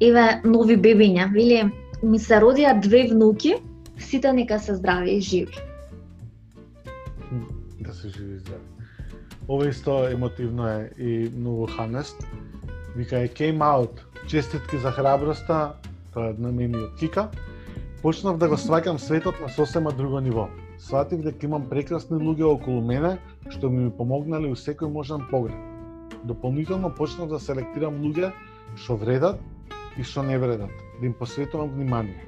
Еве 0.00 0.26
нови 0.44 0.76
бебиња, 0.78 1.26
вели 1.34 1.64
ми 2.02 2.20
се 2.22 2.38
родија 2.38 2.76
две 2.78 3.08
внуки, 3.10 3.56
сите 3.98 4.32
нека 4.32 4.60
се 4.62 4.78
здрави 4.78 5.16
и 5.16 5.20
живи. 5.20 5.58
Да 7.80 7.94
се 7.94 8.08
живи 8.08 8.36
и 8.36 8.38
здрави. 8.38 8.62
Ова 9.48 9.68
исто 9.68 10.06
емотивно 10.06 10.68
е 10.68 10.90
и 10.98 11.30
многу 11.36 11.66
ханест. 11.66 12.26
Вика, 12.96 13.18
е 13.18 13.28
came 13.28 13.58
out. 13.58 13.98
Честитки 14.28 14.78
за 14.78 14.90
храброста, 14.90 15.74
тоа 16.14 16.30
е 16.30 16.34
на 16.38 16.52
мене 16.52 16.78
од 16.78 16.94
Кика. 17.02 17.30
Почнав 18.02 18.38
да 18.38 18.46
го 18.48 18.54
сваќам 18.54 19.02
светот 19.02 19.34
на 19.42 19.48
сосема 19.50 19.90
друго 19.90 20.20
ниво. 20.20 20.46
Сватив 20.82 21.22
дека 21.22 21.46
имам 21.46 21.68
прекрасни 21.70 22.16
луѓе 22.18 22.48
околу 22.56 22.80
мене, 22.82 23.12
што 23.54 23.68
ми 23.70 23.86
помогнале 23.94 24.48
у 24.50 24.56
секој 24.58 24.90
можен 24.90 25.28
поглед. 25.30 25.54
Дополнително 26.26 26.90
почнав 26.90 27.28
да 27.30 27.38
селектирам 27.38 28.00
луѓе 28.02 28.32
што 28.74 28.96
вредат 28.98 29.38
и 29.96 30.02
што 30.02 30.24
не 30.26 30.38
вредат, 30.42 30.74
да 30.98 31.06
им 31.06 31.14
посветувам 31.14 31.70
внимание. 31.70 32.26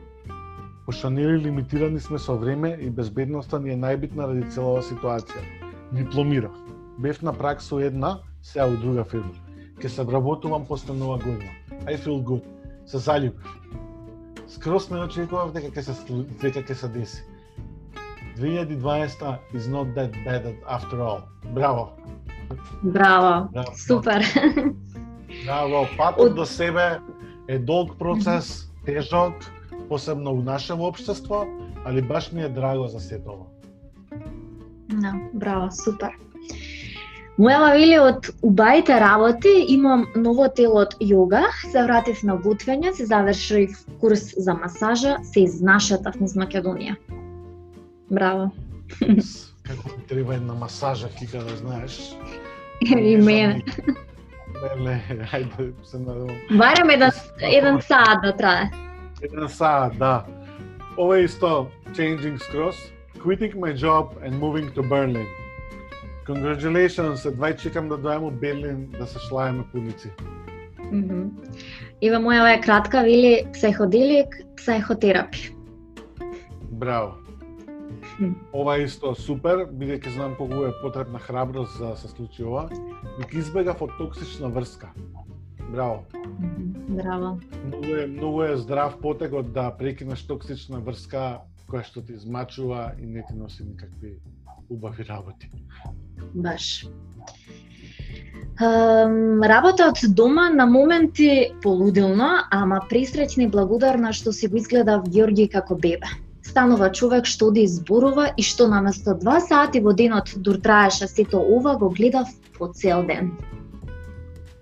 Пошто 0.87 1.11
нели 1.11 1.41
лимитирани 1.49 2.01
сме 2.01 2.19
со 2.19 2.37
време 2.37 2.77
и 2.81 2.91
безбедноста 2.91 3.59
ни 3.59 3.75
е 3.75 3.77
најбитна 3.77 4.31
ради 4.31 4.47
целава 4.55 4.87
ситуација. 4.87 5.43
Дипломирав. 5.91 6.55
Бев 6.99 7.23
на 7.23 7.33
пракса 7.33 7.75
у 7.75 7.81
една, 7.81 8.21
сега 8.43 8.69
у 8.69 8.77
друга 8.77 9.05
фирма. 9.05 9.35
Ке 9.81 9.89
се 9.89 10.05
вработувам 10.05 10.67
после 10.67 10.95
нова 10.95 11.19
година. 11.19 11.51
I 11.91 11.99
feel 11.99 12.23
good. 12.23 12.45
Се 12.87 12.99
заљубив. 12.99 13.35
Скрос 14.47 14.91
не 14.91 15.01
очекував 15.01 15.53
дека 15.53 15.75
ќе 15.75 15.81
се 15.91 16.23
дека 16.43 16.63
ќе 16.63 16.75
се 16.75 16.89
деси. 16.89 17.34
2012 18.37 19.39
is 19.55 19.69
not 19.69 19.95
that 19.95 20.13
bad 20.25 20.55
after 20.69 21.01
all. 21.01 21.21
Браво. 21.55 21.89
Браво, 22.83 23.49
Браво. 23.53 23.73
супер. 23.77 24.25
Браво. 25.45 25.87
Патот 25.97 26.31
Од- 26.31 26.35
до 26.35 26.47
себе 26.47 27.01
е 27.49 27.59
долг 27.59 27.99
процес, 27.99 28.71
тежок, 28.87 29.35
посебно 29.89 30.31
у 30.33 30.43
нашево 30.43 30.87
општество, 30.87 31.47
али 31.85 32.03
баш 32.03 32.33
ми 32.33 32.43
е 32.43 32.49
драго 32.49 32.87
за 32.87 33.01
сето 33.01 33.31
ова. 33.31 33.47
Да, 34.89 35.15
браво, 35.35 35.69
супер. 35.71 36.11
Мојава 37.39 37.73
вели 37.75 37.99
од 37.99 38.29
убаите 38.43 39.01
работи 39.01 39.51
имам 39.69 40.07
ново 40.17 40.49
тело 40.49 40.85
од 40.87 40.95
јога, 41.01 41.43
се 41.73 41.83
вратив 41.83 42.23
на 42.23 42.37
готвење, 42.39 42.93
се 42.93 43.07
завршив 43.07 43.75
курс 44.01 44.35
за 44.39 44.55
масажа, 44.55 45.17
се 45.23 45.41
изнашатав 45.41 46.15
низ 46.21 46.37
Македонија. 46.39 46.95
Браво. 48.11 48.51
Како 49.65 49.89
ти 49.89 50.07
треба 50.09 50.35
една 50.35 50.55
масажа, 50.55 51.09
кика 51.09 51.39
да 51.39 51.57
знаеш. 51.57 52.17
И 52.81 53.17
мене. 53.17 53.65
Леле, 54.63 55.01
ајде 55.33 55.73
се 55.85 55.99
надевам. 55.99 56.37
Барем 56.59 56.91
еден, 56.91 57.11
еден 57.41 57.81
саат 57.81 58.23
да 58.23 58.37
трае. 58.37 58.71
Еден 59.23 59.49
саат, 59.49 59.99
да. 59.99 60.25
Ова 60.99 61.19
е 61.19 61.25
исто 61.25 61.69
changing 61.93 62.39
skroz. 62.39 62.77
Quitting 63.19 63.55
my 63.55 63.73
job 63.73 64.07
and 64.25 64.35
moving 64.41 64.69
to 64.75 64.83
Berlin. 64.83 65.27
Congratulations, 66.27 67.29
едва 67.29 67.57
чекам 67.57 67.89
да 67.89 67.99
дојам 67.99 68.29
у 68.29 68.31
Берлин 68.31 68.87
да 68.99 69.07
се 69.07 69.19
шлаеме 69.19 69.65
по 69.73 69.79
улици. 69.79 70.11
Мгм. 70.93 71.29
Ива 72.01 72.21
мојава 72.21 72.59
е 72.59 72.61
кратка, 72.61 73.03
вели 73.03 73.47
психоделик, 73.53 74.37
психотерапи. 74.57 75.55
Браво. 76.71 77.24
Ова 78.55 78.77
е 78.79 78.85
исто 78.87 79.15
супер, 79.19 79.65
бидејќи 79.67 80.15
знам 80.15 80.37
колку 80.39 80.65
е 80.69 80.75
потребна 80.83 81.19
храброст 81.19 81.79
за 81.79 81.95
да 81.95 81.97
се 81.97 82.09
случи 82.09 82.45
ова. 82.45 82.69
Вик 83.19 83.35
избегав 83.35 83.83
од 83.83 83.91
токсична 83.99 84.49
врска. 84.49 84.93
Браво. 85.71 86.05
Браво. 86.89 87.41
Многу 87.67 87.95
е, 87.95 88.07
многу 88.07 88.43
е 88.43 88.57
здрав 88.57 89.01
потегот 89.01 89.53
да 89.53 89.71
прекинеш 89.79 90.27
токсична 90.27 90.79
врска 90.79 91.43
која 91.71 91.83
што 91.83 92.05
ти 92.05 92.15
измачува 92.15 92.93
и 93.01 93.07
не 93.07 93.25
ти 93.27 93.35
носи 93.35 93.65
никакви 93.65 94.19
убави 94.71 95.05
работи. 95.09 95.51
Баш. 96.35 96.87
Um, 98.63 99.43
работа 99.43 99.89
од 99.91 99.99
дома 100.15 100.51
на 100.51 100.67
моменти 100.71 101.51
полудилно, 101.63 102.45
ама 102.55 102.79
пресреќна 102.91 103.49
и 103.49 103.51
благодарна 103.51 104.13
што 104.13 104.31
си 104.33 104.47
го 104.47 104.61
изгледав 104.63 105.09
Георги 105.11 105.49
како 105.51 105.75
бебе. 105.75 106.07
Станува 106.55 106.87
човек 106.95 107.27
што 107.27 107.49
оди 107.51 107.65
изборува 107.67 108.29
и 108.39 108.43
што 108.47 108.69
наместо 108.71 109.17
два 109.19 109.41
сати 109.43 109.81
во 109.83 109.93
денот 109.99 110.29
дур 110.39 110.61
траеше 110.63 111.09
сето 111.11 111.41
ова, 111.43 111.73
го 111.81 111.89
гледав 111.91 112.29
по 112.59 112.69
цел 112.69 113.03
ден. 113.09 113.33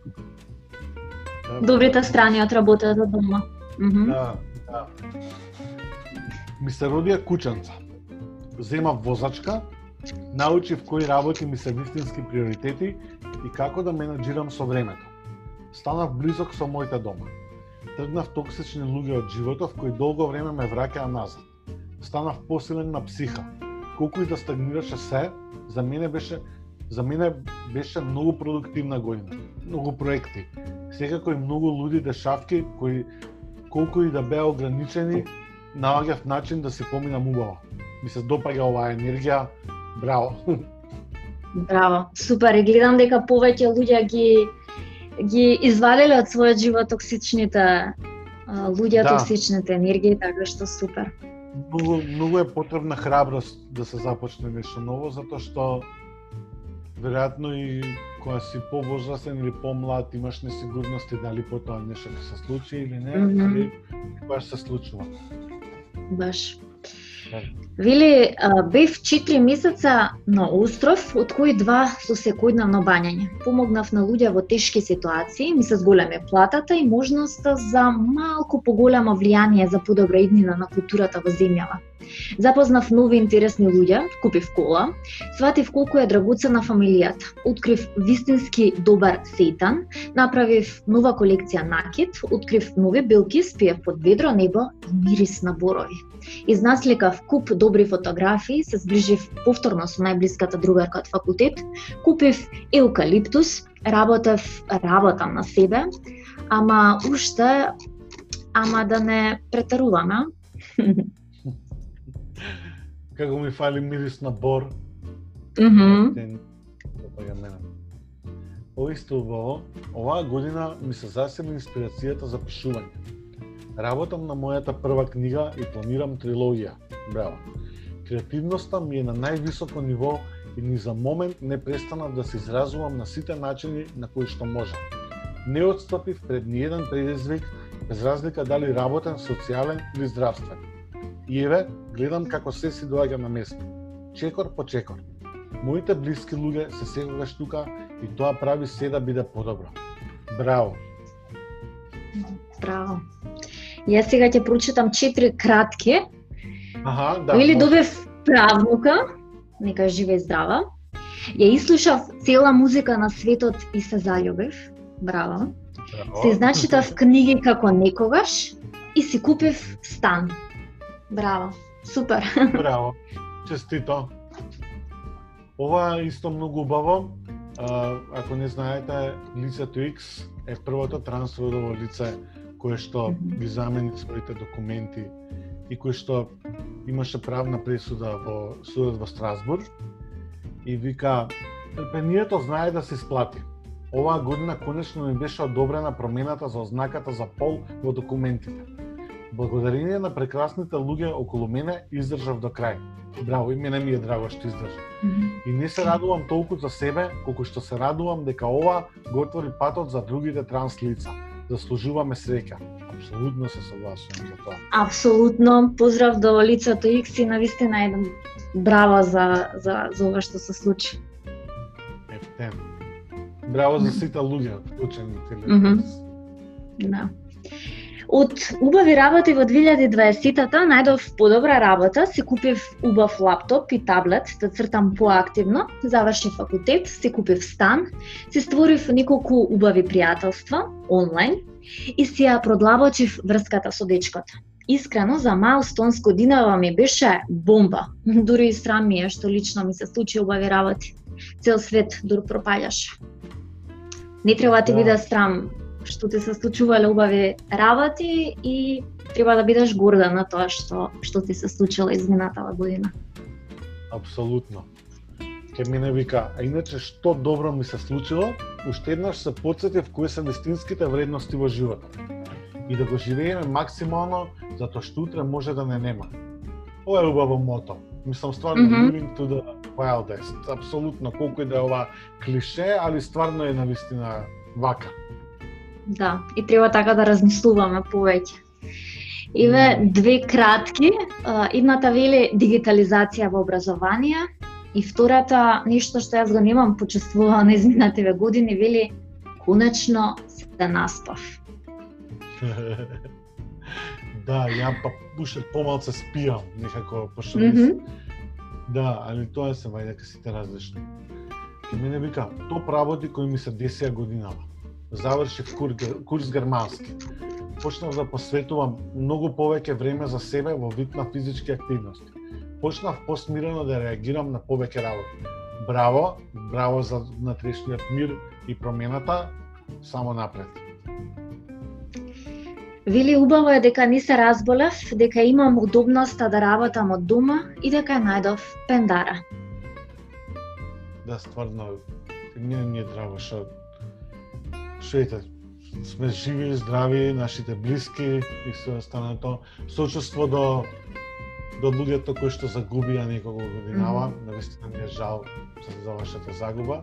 Да, 0.07 1.61
Добрите 1.61 2.03
страни 2.03 2.41
од 2.41 2.53
работата 2.53 3.07
дома. 3.07 3.43
Мгм. 3.79 4.07
Да, 4.09 4.35
да. 4.71 4.87
Ми 6.63 6.73
се 6.73 6.89
родија 6.89 7.21
кученца. 7.29 7.77
Земав 8.59 9.05
возачка, 9.05 9.61
научив 10.33 10.85
кои 10.89 11.05
работи 11.09 11.47
ми 11.47 11.57
се 11.57 11.77
вистински 11.77 12.25
приоритети 12.31 12.97
и 13.45 13.53
како 13.53 13.83
да 13.83 13.93
менеджирам 13.93 14.51
со 14.51 14.65
времето. 14.65 15.05
Станав 15.73 16.17
близок 16.17 16.55
со 16.55 16.67
моите 16.67 16.99
дома. 16.99 17.29
Тргнав 17.97 18.33
токсични 18.33 18.83
луѓе 18.83 19.25
од 19.25 19.31
животов 19.37 19.77
кои 19.77 19.93
долго 19.93 20.33
време 20.33 20.57
ме 20.57 20.73
враќаа 20.73 21.05
назад. 21.05 21.52
Станав 22.03 22.47
посилен 22.49 22.91
на 22.91 23.05
психа. 23.05 23.45
Колку 23.99 24.21
и 24.23 24.27
да 24.27 24.37
стагнираше 24.37 24.97
се, 24.97 25.31
за 25.69 25.83
мене 25.83 26.09
беше 26.09 26.39
за 26.91 27.03
мене 27.03 27.33
беше 27.73 28.01
многу 28.01 28.39
продуктивна 28.39 29.01
година. 29.01 29.37
Многу 29.67 29.93
проекти. 29.93 30.47
Секако 30.91 31.31
и 31.31 31.35
многу 31.35 31.67
луди 31.67 32.01
дешавки 32.01 32.65
кои 32.79 33.05
колку 33.71 34.03
и 34.03 34.11
да 34.11 34.23
беа 34.23 34.45
ограничени, 34.45 35.25
наоѓав 35.79 36.27
начин 36.27 36.61
да 36.61 36.71
си 36.71 36.85
поминам 36.91 37.29
убаво. 37.29 37.57
Ми 38.05 38.11
се 38.11 38.21
допаѓа 38.21 38.61
оваа 38.69 38.93
енергија. 38.93 39.47
Браво. 40.01 40.37
Браво, 41.55 42.05
супер. 42.15 42.61
И 42.61 42.63
гледам 42.63 43.01
дека 43.01 43.25
повеќе 43.29 43.73
луѓе 43.73 44.05
ги 44.13 44.27
ги 45.33 45.59
извалиле 45.63 46.21
од 46.21 46.29
својот 46.29 46.61
живот 46.61 46.89
токсичните 46.89 47.95
луѓе, 48.49 49.03
Да. 49.03 49.17
токсичните 49.17 49.75
енергии, 49.75 50.19
така 50.19 50.45
што 50.45 50.67
супер. 50.67 51.13
Многу, 51.55 52.03
многу 52.03 52.39
е 52.39 52.55
потребна 52.55 52.97
храброст 52.97 53.61
да 53.71 53.85
се 53.85 53.97
започне 53.97 54.51
нешто 54.51 54.81
ново, 54.81 55.11
затоа 55.11 55.39
што 55.39 55.65
веројатно 57.03 57.53
и 57.53 57.83
кога 58.23 58.41
си 58.41 58.61
повозрастен 58.71 59.39
или 59.39 59.53
помлад 59.63 60.15
имаш 60.15 60.43
несигурности 60.43 61.19
дали 61.23 61.43
потоа 61.43 61.83
нешто 61.85 62.09
ќе 62.09 62.23
се 62.23 62.37
случи 62.47 62.77
или 62.77 62.99
не, 62.99 63.17
Мгм. 63.19 63.41
али 63.47 63.73
баш 64.29 64.45
се 64.45 64.57
случува. 64.57 65.05
Баш. 66.13 66.57
Вели, 67.79 68.35
бев 68.73 68.99
4 69.01 69.39
месеца 69.41 70.11
на 70.27 70.49
остров, 70.49 71.05
од 71.17 71.33
кои 71.33 71.55
два 71.57 71.87
со 72.05 72.17
секојдневно 72.19 72.83
бањање. 72.85 73.29
Помогнав 73.45 73.93
на 73.97 74.05
луѓе 74.09 74.33
во 74.35 74.43
тешки 74.53 74.83
ситуации, 74.85 75.55
ми 75.57 75.65
се 75.65 75.81
зголеме 75.81 76.21
платата 76.31 76.77
и 76.77 76.85
можноста 76.89 77.57
за 77.71 77.89
малку 77.91 78.61
поголемо 78.63 79.17
влијание 79.17 79.71
за 79.71 79.81
подобра 79.81 80.21
иднина 80.21 80.59
на 80.61 80.69
културата 80.75 81.25
во 81.25 81.33
земјава. 81.33 81.81
Запознав 82.39 82.91
нови 82.91 83.17
интересни 83.17 83.69
луѓе, 83.69 84.05
купив 84.23 84.49
кола, 84.57 84.89
сватив 85.39 85.71
колку 85.73 85.99
е 85.99 86.07
драгоцена 86.07 86.63
фамилијата, 86.63 87.33
открив 87.45 87.87
вистински 87.97 88.73
добар 88.79 89.21
сејтан, 89.35 89.83
направив 90.17 90.71
нова 90.87 91.15
колекција 91.19 91.65
накид, 91.69 92.21
открив 92.31 92.73
нови 92.77 93.03
билки, 93.03 93.43
спиев 93.43 93.83
под 93.85 94.03
ведро 94.03 94.33
небо 94.33 94.69
и 94.89 94.95
мирис 95.05 95.43
на 95.43 95.53
борови. 95.53 95.99
Изнасликав 96.47 97.23
куп 97.27 97.55
добри 97.57 97.85
фотографии, 97.85 98.65
се 98.65 98.79
зближив 98.79 99.25
повторно 99.45 99.89
со 99.91 100.03
најблиската 100.03 100.61
другарка 100.61 101.03
од 101.03 101.11
факултет, 101.11 101.59
купив 102.05 102.39
еукалиптус, 102.73 103.65
работев, 103.87 104.63
работам 104.71 105.35
на 105.35 105.45
себе, 105.45 105.85
ама 106.49 107.01
уште, 107.11 107.73
ама 108.55 108.85
да 108.85 109.01
не 109.01 109.41
претаруваме. 109.51 110.27
Како 113.17 113.39
ми 113.39 113.51
фали 113.51 113.81
мирис 113.81 114.21
на 114.21 114.31
бор. 114.31 114.71
Ден, 116.15 116.39
допаѓа 116.97 117.35
мене. 117.41 117.59
Ова 118.77 118.93
исто 118.93 119.19
убаво, 119.21 119.61
оваа 119.95 120.25
година 120.25 120.77
ми 120.81 120.95
се 120.95 121.07
засили 121.07 121.53
инспирацијата 121.59 122.25
за 122.25 122.41
пишување. 122.41 122.89
Работам 123.79 124.25
на 124.27 124.37
мојата 124.37 124.73
прва 124.73 125.05
книга 125.11 125.51
и 125.61 125.69
планирам 125.75 126.17
трилогија. 126.17 126.73
Браво. 127.13 127.37
Креативноста 128.09 128.81
ми 128.81 128.99
е 128.99 129.05
на 129.05 129.15
највисоко 129.15 129.85
ниво 129.85 130.19
и 130.57 130.63
ни 130.63 130.77
за 130.77 130.95
момент 130.95 131.37
не 131.43 131.61
престанав 131.65 132.15
да 132.15 132.25
се 132.25 132.37
изразувам 132.37 132.97
на 132.97 133.07
сите 133.07 133.37
начини 133.37 133.87
на 133.97 134.09
кои 134.09 134.27
што 134.27 134.45
можам. 134.45 134.79
Не 135.47 135.65
отстапив 135.65 136.23
пред 136.29 136.47
ниеден 136.47 136.87
предизвик, 136.91 137.45
без 137.89 138.05
разлика 138.05 138.45
дали 138.45 138.75
работен, 138.75 139.21
социјален 139.21 139.81
или 139.97 140.07
здравствен. 140.09 140.72
И 141.29 141.41
еве, 141.41 141.67
гледам 141.95 142.27
како 142.27 142.53
се 142.53 142.71
си 142.71 142.87
доаѓа 142.91 143.17
на 143.17 143.29
место. 143.29 143.59
Чекор 144.15 144.55
по 144.57 144.65
чекор. 144.67 144.99
Моите 145.63 145.95
блиски 145.95 146.35
луѓе 146.35 146.71
се 146.75 146.87
секогаш 146.87 147.37
тука 147.39 147.65
и 148.03 148.09
тоа 148.17 148.35
прави 148.41 148.67
се 148.67 148.89
да 148.91 149.01
биде 149.01 149.23
подобро. 149.23 149.71
Браво. 150.39 150.75
Браво. 152.61 153.01
Јас 153.87 154.11
сега 154.11 154.29
ќе 154.31 154.43
прочитам 154.45 154.91
четири 154.91 155.33
кратки. 155.37 156.01
Аха, 156.85 157.23
да. 157.27 157.39
Или 157.39 157.55
добив 157.59 157.91
правнука, 158.27 159.07
нека 159.61 159.85
е 159.85 159.89
жива 159.89 160.19
и 160.19 160.21
здрава. 160.21 160.63
Ја 161.39 161.53
ислушав 161.55 162.11
цела 162.27 162.53
музика 162.53 162.99
на 162.99 163.11
светот 163.11 163.57
и 163.75 163.81
се 163.81 163.99
заљубив. 163.99 164.55
Браво. 165.03 165.53
Браво. 165.93 166.23
Се 166.23 166.29
изначитав 166.29 166.95
книги 166.95 167.41
како 167.41 167.71
некогаш 167.71 168.55
и 168.97 169.03
си 169.03 169.23
купив 169.23 169.79
стан. 169.83 170.31
Браво. 171.13 171.53
Супер. 171.85 172.25
Браво. 172.53 172.95
Честито. 173.49 174.09
Ова 175.59 176.01
е 176.01 176.03
исто 176.03 176.31
многу 176.31 176.61
убаво. 176.61 177.11
А, 177.59 177.97
ако 178.15 178.37
не 178.37 178.49
знаете, 178.49 179.15
лицето 179.37 179.79
X 179.79 180.27
е 180.47 180.55
првото 180.65 180.99
трансродово 180.99 181.75
лице 181.75 182.15
кое 182.63 182.79
што 182.79 183.11
ги 183.13 183.47
замени 183.51 183.91
своите 183.99 184.35
документи 184.39 185.03
и 185.71 185.77
кое 185.77 185.93
што 185.93 186.29
имаше 186.87 187.19
правна 187.19 187.59
пресуда 187.59 188.15
во 188.23 188.37
судот 188.63 189.01
во 189.03 189.07
Страсбург 189.11 189.67
и 190.67 190.77
вика 190.77 191.27
трпението 191.77 192.39
знае 192.39 192.71
да 192.71 192.83
се 192.83 192.95
исплати. 192.95 193.43
Оваа 193.93 194.23
година 194.23 194.59
конечно 194.59 195.07
ми 195.07 195.15
беше 195.15 195.43
одобрена 195.43 195.97
промената 195.97 196.49
за 196.49 196.59
ознаката 196.59 197.13
за 197.13 197.27
пол 197.27 197.61
во 197.83 197.93
документите. 197.93 198.63
Благодарение 199.33 199.99
на 199.99 200.11
прекрасните 200.15 200.77
луѓе 200.77 201.13
околу 201.13 201.49
мене 201.49 201.83
издржав 201.93 202.41
до 202.41 202.49
крај. 202.49 202.77
Браво, 203.27 203.53
и 203.53 203.57
мене 203.57 203.79
ми 203.81 203.93
е 203.93 203.99
драго 203.99 204.29
што 204.29 204.49
издржав. 204.49 204.81
И 205.47 205.53
не 205.53 205.69
се 205.69 205.85
радувам 205.85 206.27
толку 206.29 206.57
за 206.57 206.69
себе, 206.69 207.09
колку 207.25 207.45
што 207.45 207.61
се 207.61 207.79
радувам 207.79 208.25
дека 208.25 208.47
ова 208.47 208.85
го 209.13 209.21
отвори 209.21 209.49
патот 209.59 209.91
за 209.91 210.03
другите 210.03 210.43
транс 210.45 210.83
лица. 210.83 211.11
Заслужуваме 211.49 212.15
среќа. 212.15 212.57
Апсолутно 212.93 213.49
се 213.49 213.61
согласувам 213.63 214.29
за 214.29 214.37
тоа. 214.45 214.57
Апсолутно. 214.73 215.75
Поздрав 215.77 216.21
до 216.21 216.43
лицето 216.43 216.87
X 216.87 217.23
и 217.23 217.27
навистина 217.27 217.85
еден 217.85 218.07
браво 218.55 219.03
за, 219.03 219.49
за, 219.57 219.89
за 219.95 220.09
ова 220.09 220.21
што 220.21 220.39
се 220.39 220.53
случи. 220.53 221.01
Ептен. 222.13 222.53
Браво 223.49 223.79
за 223.79 223.91
сите 223.93 224.19
луѓе, 224.19 224.61
во 224.79 224.87
Мгм. 224.87 225.25
телевизија. 225.29 226.03
Да. 226.79 227.09
Од 228.13 228.33
убави 228.61 228.93
работи 228.93 229.33
во 229.33 229.47
2020-та 229.49 230.61
најдов 230.69 231.05
подобра 231.17 231.55
работа, 231.63 232.05
си 232.05 232.21
купив 232.29 232.61
убав 232.85 233.15
лаптоп 233.25 233.73
и 233.73 233.79
таблет 233.89 234.29
да 234.41 234.51
цртам 234.53 234.91
поактивно, 234.99 235.65
завршив 235.83 236.35
факултет, 236.37 236.89
си 236.93 237.13
купив 237.13 237.41
стан, 237.45 237.87
си 238.29 238.41
створив 238.45 238.91
неколку 238.93 239.47
убави 239.49 239.81
пријателства 239.81 240.67
онлайн 240.93 241.39
и 241.97 242.05
си 242.05 242.29
ја 242.29 242.37
продлабочив 242.45 243.17
врската 243.25 243.73
со 243.73 243.89
дечкото. 243.89 244.45
Искрено, 244.69 245.17
за 245.19 245.35
Маустонс 245.35 246.01
годинава 246.01 246.57
ми 246.57 246.75
беше 246.77 247.23
бомба. 247.31 247.87
Дури 248.07 248.49
и 248.49 248.53
срам 248.53 248.89
ми 248.89 249.01
е 249.01 249.09
што 249.09 249.29
лично 249.29 249.65
ми 249.65 249.75
се 249.75 249.87
случи 249.87 250.21
убави 250.21 250.51
работи. 250.51 250.95
Цел 251.41 251.59
свет 251.59 251.97
дур 252.05 252.29
пропаѓаш. 252.29 253.01
Не 254.25 254.37
треба 254.37 254.57
да 254.57 254.65
ти 254.65 254.73
Да. 254.73 254.79
биде 254.79 254.99
срам 254.99 255.51
што 255.85 256.09
ти 256.09 256.21
се 256.21 256.35
случувале 256.35 256.87
убави 256.87 257.37
работи 257.53 258.37
и 258.43 258.83
треба 259.15 259.37
да 259.37 259.45
бидеш 259.45 259.75
горда 259.77 260.11
на 260.11 260.25
тоа 260.25 260.49
што 260.49 260.91
што 261.03 261.23
ти 261.23 261.35
се 261.35 261.49
случило 261.49 261.91
изминатава 261.91 262.53
година. 262.53 262.93
Апсолутно. 263.93 264.65
Ке 265.57 265.69
мене 265.69 265.93
вика, 265.93 266.33
а 266.39 266.43
иначе 266.43 266.79
што 266.79 267.15
добро 267.15 267.53
ми 267.53 267.65
се 267.65 267.79
случило, 267.79 268.33
уште 268.69 268.93
еднаш 268.93 269.17
се 269.17 269.35
подсетив 269.35 269.91
кои 269.93 270.09
се 270.09 270.23
вистинските 270.23 270.87
вредности 270.87 271.37
во 271.37 271.49
животот. 271.49 271.99
И 272.69 272.77
да 272.77 272.85
го 272.85 272.97
живееме 272.97 273.45
максимално, 273.47 274.27
затоа 274.57 274.83
што 274.83 275.03
утре 275.03 275.23
може 275.23 275.55
да 275.55 275.67
не 275.67 275.79
нема. 275.79 276.09
Ова 276.87 277.03
е 277.03 277.07
убаво 277.07 277.39
мото. 277.39 277.77
Мислам 278.07 278.33
стварно 278.33 278.63
Мгм. 278.63 278.75
living 278.75 279.17
to 279.19 279.23
the 279.29 279.43
wildest. 279.77 280.49
Апсолутно, 280.49 281.13
колку 281.13 281.43
и 281.43 281.45
да 281.45 281.57
е 281.57 281.61
ова 281.61 281.89
клише, 282.25 282.77
али 282.81 283.01
стварно 283.01 283.45
е 283.45 283.53
навистина 283.53 284.25
вака. 284.57 284.89
Да, 285.87 286.21
и 286.37 286.47
треба 286.47 286.71
така 286.71 286.95
да 286.95 287.07
размислуваме 287.07 287.83
повеќе. 287.93 288.39
Иве 289.35 289.79
две 289.91 290.21
кратки. 290.21 290.91
Едната 291.53 291.91
вели 291.91 292.31
дигитализација 292.35 293.31
во 293.33 293.41
образование 293.41 294.29
и 294.75 294.83
втората 294.83 295.63
нешто 295.67 296.01
што 296.01 296.21
јас 296.21 296.33
го 296.33 296.41
немам 296.41 296.77
почувствувала 296.77 297.43
на 297.45 297.55
изминативе 297.55 298.13
години 298.13 298.55
вели 298.55 298.91
конечно 299.45 300.17
се 300.29 300.69
наспав. 300.69 301.21
да, 304.27 304.47
ја 304.51 304.75
па 304.83 304.91
уште 305.19 305.43
помалце 305.53 305.93
спијам, 305.95 306.47
некако, 306.59 307.09
пошто 307.17 307.39
mm 307.39 307.81
Да, 308.73 309.05
али 309.09 309.27
тоа 309.27 309.55
се 309.55 309.69
вајде 309.69 309.97
ка 309.99 310.05
сите 310.05 310.33
различно. 310.33 310.81
Ке 311.71 311.77
мене 311.77 311.99
вика, 311.99 312.29
топ 312.49 312.69
работи 312.69 313.09
кои 313.09 313.27
ми 313.27 313.39
се 313.39 313.51
десија 313.51 313.91
годинава. 313.91 314.45
Завршив 314.93 315.57
кур, 315.57 315.75
курс 316.07 316.31
германски. 316.31 316.95
Почнав 317.63 317.95
да 317.97 318.05
посветувам 318.05 318.77
многу 318.95 319.31
повеќе 319.33 319.73
време 319.79 320.07
за 320.07 320.19
себе 320.19 320.53
во 320.55 320.69
вид 320.69 320.95
на 320.95 321.07
физички 321.13 321.53
активности. 321.53 322.11
Почнав 322.61 322.99
посмирено 323.07 323.65
да 323.65 323.79
реагирам 323.81 324.33
на 324.33 324.41
повеќе 324.41 324.83
работи. 324.85 325.31
Браво, 325.67 326.19
браво 326.35 326.83
за 326.83 327.07
натрешниот 327.21 327.81
мир 327.91 328.17
и 328.49 328.55
промената, 328.55 329.29
само 329.83 330.13
напред. 330.15 330.47
Вели 332.87 333.17
убаво 333.17 333.49
е 333.49 333.61
дека 333.61 333.87
не 333.87 334.01
се 334.01 334.19
разболев, 334.19 334.75
дека 334.93 335.23
имам 335.23 335.59
удобноста 335.59 336.29
да 336.29 336.41
работам 336.41 336.91
од 336.91 337.07
дома 337.07 337.39
и 337.63 337.71
дека 337.71 338.03
најдов 338.03 338.43
пендара. 338.69 339.23
Да, 341.07 341.19
стварно, 341.19 341.79
мене 342.37 342.67
ми 342.67 342.79
е 342.79 342.85
драго 342.85 343.19
што 343.19 343.47
што 344.83 344.99
ете, 344.99 345.21
сме 345.85 346.09
живи, 346.09 346.55
здрави, 346.57 347.13
нашите 347.13 347.55
блиски 347.55 348.21
и 348.47 348.53
се 348.65 348.71
останато. 348.71 349.39
Сочувство 349.69 350.27
до 350.27 350.65
до 351.63 351.71
луѓето 351.71 352.19
кои 352.19 352.31
што 352.31 352.49
загубија 352.51 353.07
некого 353.07 353.39
годинава, 353.39 354.09
Мгм. 354.09 354.27
навистина 354.27 354.69
ми 354.69 354.83
е 354.83 354.87
жал 354.87 355.23
за, 355.63 355.85
за 355.85 355.93
вашата 355.93 356.33
загуба. 356.33 356.83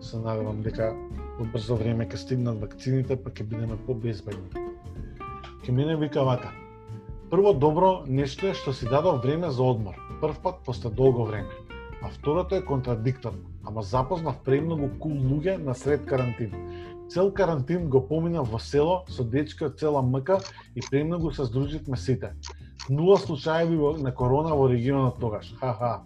Се 0.00 0.16
надевам 0.16 0.62
дека 0.62 0.94
во 1.38 1.44
брзо 1.52 1.76
време 1.76 2.06
ќе 2.08 2.16
стигнат 2.16 2.60
вакцините, 2.60 3.16
па 3.16 3.30
ќе 3.30 3.44
бидеме 3.44 3.76
побезбедни. 3.86 4.48
Ке 5.64 5.72
мене 5.72 5.96
вика 5.96 6.24
вака. 6.24 6.48
Прво 7.30 7.52
добро 7.52 8.04
нешто 8.06 8.46
е 8.46 8.54
што 8.54 8.72
си 8.72 8.88
дадов 8.88 9.20
време 9.22 9.50
за 9.50 9.62
одмор. 9.62 9.94
Прв 10.20 10.40
пат 10.42 10.54
после 10.64 10.90
долго 10.90 11.24
време. 11.24 11.50
А 12.02 12.08
второто 12.08 12.54
е 12.54 12.64
контрадикторно. 12.64 13.44
Ама 13.66 13.82
запознав 13.82 14.38
премногу 14.44 14.88
кул 14.98 15.12
луѓе 15.12 15.58
на 15.58 15.74
сред 15.74 16.06
карантин. 16.06 16.52
Цел 17.08 17.32
карантин 17.32 17.88
го 17.88 18.08
помина 18.08 18.42
во 18.42 18.58
село 18.58 19.04
со 19.08 19.24
дечки 19.24 19.64
од 19.64 19.78
цела 19.78 20.02
МК 20.02 20.40
и 20.74 20.80
премногу 20.90 21.30
се 21.32 21.44
здруживме 21.44 21.96
сите. 21.96 22.32
Нула 22.90 23.16
случаеви 23.18 23.76
на 24.02 24.14
корона 24.14 24.54
во 24.54 24.68
регионот 24.68 25.20
тогаш. 25.20 25.54
Ха-ха. 25.60 26.02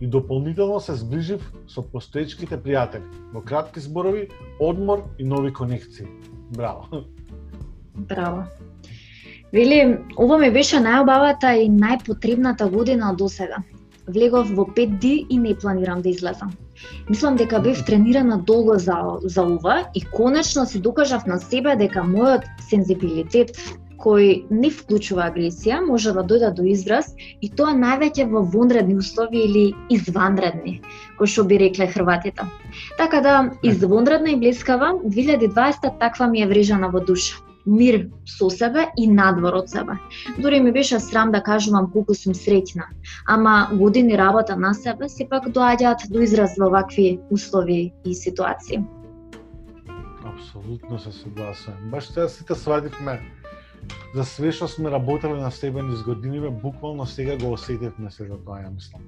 И 0.00 0.06
дополнително 0.06 0.80
се 0.80 0.94
зближив 0.94 1.52
со 1.68 1.82
постоечките 1.82 2.56
пријатели. 2.56 3.04
Во 3.32 3.40
кратки 3.40 3.80
зборови, 3.80 4.28
одмор 4.60 5.04
и 5.18 5.24
нови 5.24 5.52
конекции. 5.52 6.06
Браво. 6.50 6.86
Браво. 7.96 8.44
Вели, 9.52 9.98
ова 10.16 10.38
ми 10.38 10.50
беше 10.50 10.78
најобавата 10.78 11.56
и 11.58 11.68
најпотребната 11.68 12.70
година 12.70 13.14
до 13.18 13.28
сега. 13.28 13.64
Влегов 14.10 14.50
во 14.50 14.64
5D 14.64 15.26
и 15.30 15.38
не 15.38 15.54
планирам 15.54 16.02
да 16.02 16.08
излезам. 16.08 16.52
Мислам 17.08 17.36
дека 17.36 17.60
бев 17.60 17.84
тренирана 17.84 18.38
долго 18.38 18.78
за, 18.78 18.96
за 19.22 19.42
ова 19.42 19.84
и 19.94 20.00
конечно 20.16 20.66
се 20.66 20.78
докажав 20.78 21.26
на 21.26 21.38
себе 21.38 21.76
дека 21.76 22.04
мојот 22.06 22.48
сензибилитет 22.70 23.56
кој 24.00 24.46
не 24.50 24.70
вклучува 24.72 25.26
агресија 25.28 25.80
може 25.84 26.14
да 26.16 26.24
дојде 26.24 26.50
до 26.56 26.64
израз 26.72 27.12
и 27.40 27.50
тоа 27.52 27.74
највеќе 27.76 28.26
во 28.32 28.42
вонредни 28.54 28.96
услови 29.02 29.44
или 29.44 29.64
изванредни, 29.92 30.80
кој 31.20 31.32
што 31.34 31.44
би 31.44 31.60
рекле 31.60 31.90
хрватите. 31.92 32.48
Така 32.96 33.20
да, 33.20 33.36
извонредна 33.62 34.32
и 34.32 34.40
блескава, 34.40 34.94
2020 35.04 35.98
таква 36.00 36.32
ми 36.32 36.42
е 36.42 36.50
врежана 36.54 36.88
во 36.88 37.04
душа 37.04 37.49
мир 37.66 38.08
со 38.26 38.50
себе 38.50 38.88
и 38.96 39.06
надвор 39.06 39.54
од 39.54 39.70
себе. 39.70 39.98
Дори 40.38 40.60
ми 40.60 40.72
беше 40.72 41.00
срам 41.00 41.32
да 41.32 41.42
кажувам 41.42 41.90
колку 41.92 42.14
сум 42.14 42.34
среќна, 42.34 42.88
ама 43.26 43.68
години 43.72 44.18
работа 44.18 44.56
на 44.56 44.74
себе 44.74 45.08
сепак 45.08 45.48
доаѓаат 45.48 46.08
до 46.10 46.20
израз 46.20 46.56
во 46.58 46.70
вакви 46.70 47.20
услови 47.30 47.92
и 48.04 48.14
ситуации. 48.14 48.80
Апсолутно 50.24 50.98
се 50.98 51.12
согласувам. 51.12 51.90
Баш 51.90 52.08
сега 52.08 52.28
сите 52.28 52.54
свадивме 52.54 53.20
за 54.14 54.24
све 54.24 54.52
што 54.52 54.68
сме 54.68 54.90
работеле 54.90 55.40
на 55.40 55.50
себе 55.50 55.82
низ 55.82 56.02
годиниве, 56.02 56.50
буквално 56.50 57.06
сега 57.06 57.36
го 57.36 57.52
осетивме 57.52 58.10
се 58.10 58.26
за 58.26 58.38
тоа, 58.44 58.60
ја 58.64 58.74
мислам. 58.74 59.02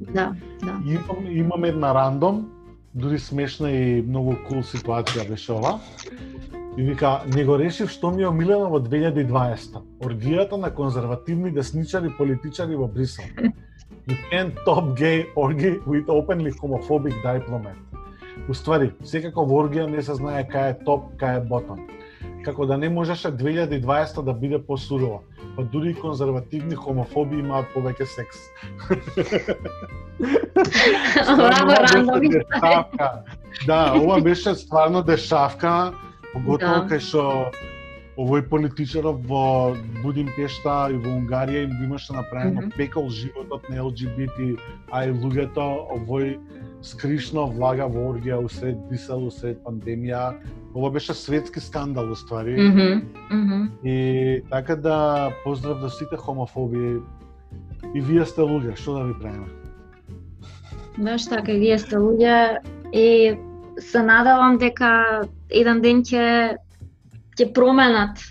Да, 0.00 0.34
да. 0.62 0.80
Имам, 0.86 1.26
имам 1.30 1.64
една 1.64 1.94
рандом, 1.94 2.46
дури 2.94 3.18
смешна 3.18 3.70
и 3.70 4.02
многу 4.02 4.36
кул 4.48 4.62
cool 4.62 4.64
ситуација 4.64 5.28
беше 5.28 5.52
ова. 5.52 5.78
И 6.76 6.82
вика, 6.82 7.22
не 7.34 7.44
го 7.44 7.58
решив 7.58 7.88
што 7.90 8.10
ми 8.12 8.22
е 8.22 8.28
омилено 8.28 8.68
во 8.68 8.78
2020 8.84 9.78
Оргијата 10.04 10.58
на 10.60 10.68
конзервативни 10.70 11.50
десничари 11.50 12.10
политичари 12.18 12.76
во 12.76 12.86
Брисел. 12.86 13.24
You 14.06 14.16
can't 14.30 14.54
top 14.66 14.92
gay 14.98 15.24
orgy 15.36 15.80
with 15.86 16.06
openly 16.12 16.52
homophobic 16.60 17.16
diplomat. 17.24 17.80
Уствари, 18.48 18.92
секако 19.02 19.46
во 19.48 19.62
оргија 19.64 19.86
не 19.88 20.02
се 20.02 20.14
знае 20.20 20.44
кај 20.52 20.70
е 20.70 20.78
топ, 20.84 21.16
кај 21.16 21.40
е 21.40 21.46
ботом. 21.48 21.80
Како 22.44 22.66
да 22.66 22.76
не 22.76 22.88
можеше 22.92 23.32
2020 23.32 24.22
да 24.22 24.32
биде 24.32 24.58
посурова. 24.62 25.20
Па 25.56 25.64
дури 25.64 25.90
и 25.90 25.94
конзервативни 25.94 26.76
хомофоби 26.76 27.40
имаат 27.40 27.72
повеќе 27.74 28.04
секс. 28.04 28.36
Да, 33.66 33.94
ова 33.96 34.20
беше 34.20 34.54
стварно 34.54 35.02
дешавка 35.02 35.92
Поготово 36.36 36.84
да. 36.84 36.88
кај 36.90 37.00
што 37.00 37.22
овој 38.16 38.42
политичаров 38.48 39.20
во 39.28 39.76
Будимпешта 40.02 40.76
и 40.92 41.00
во 41.00 41.16
Унгарија 41.20 41.64
им 41.64 41.72
имаше 41.84 42.12
направено 42.12 42.60
mm 42.60 42.64
-hmm. 42.64 42.76
пекол 42.76 43.08
животот 43.10 43.68
на 43.68 43.82
ЛГБТ, 43.82 44.60
а 44.90 45.04
и 45.04 45.12
луѓето 45.12 45.66
овој 45.96 46.38
скришно 46.82 47.46
влага 47.46 47.86
во 47.86 48.12
оргија 48.12 48.44
усред 48.44 48.76
Брисел, 48.88 49.26
усред 49.26 49.58
пандемија. 49.64 50.34
Ова 50.74 50.90
беше 50.90 51.14
светски 51.14 51.60
скандал, 51.60 52.12
уствари. 52.12 52.56
Mm 52.56 52.72
-hmm. 52.76 53.02
Mm 53.30 53.46
-hmm. 53.48 53.68
И 53.84 54.42
така 54.50 54.76
да 54.76 55.30
поздрав 55.44 55.80
до 55.80 55.90
сите 55.90 56.16
хомофоби. 56.16 57.00
И 57.94 58.00
вие 58.00 58.26
сте 58.26 58.40
луѓе, 58.40 58.76
што 58.76 58.92
да 58.92 59.04
ви 59.04 59.14
правиме? 59.20 59.46
Баш 60.98 61.28
така, 61.28 61.52
вие 61.52 61.78
сте 61.78 61.96
луѓе 61.96 62.58
и 62.92 63.36
се 63.78 64.02
надавам 64.02 64.58
дека 64.58 65.22
еден 65.50 65.82
ден 65.82 66.02
ќе 66.02 66.56
ќе 67.36 67.52
променат 67.52 68.22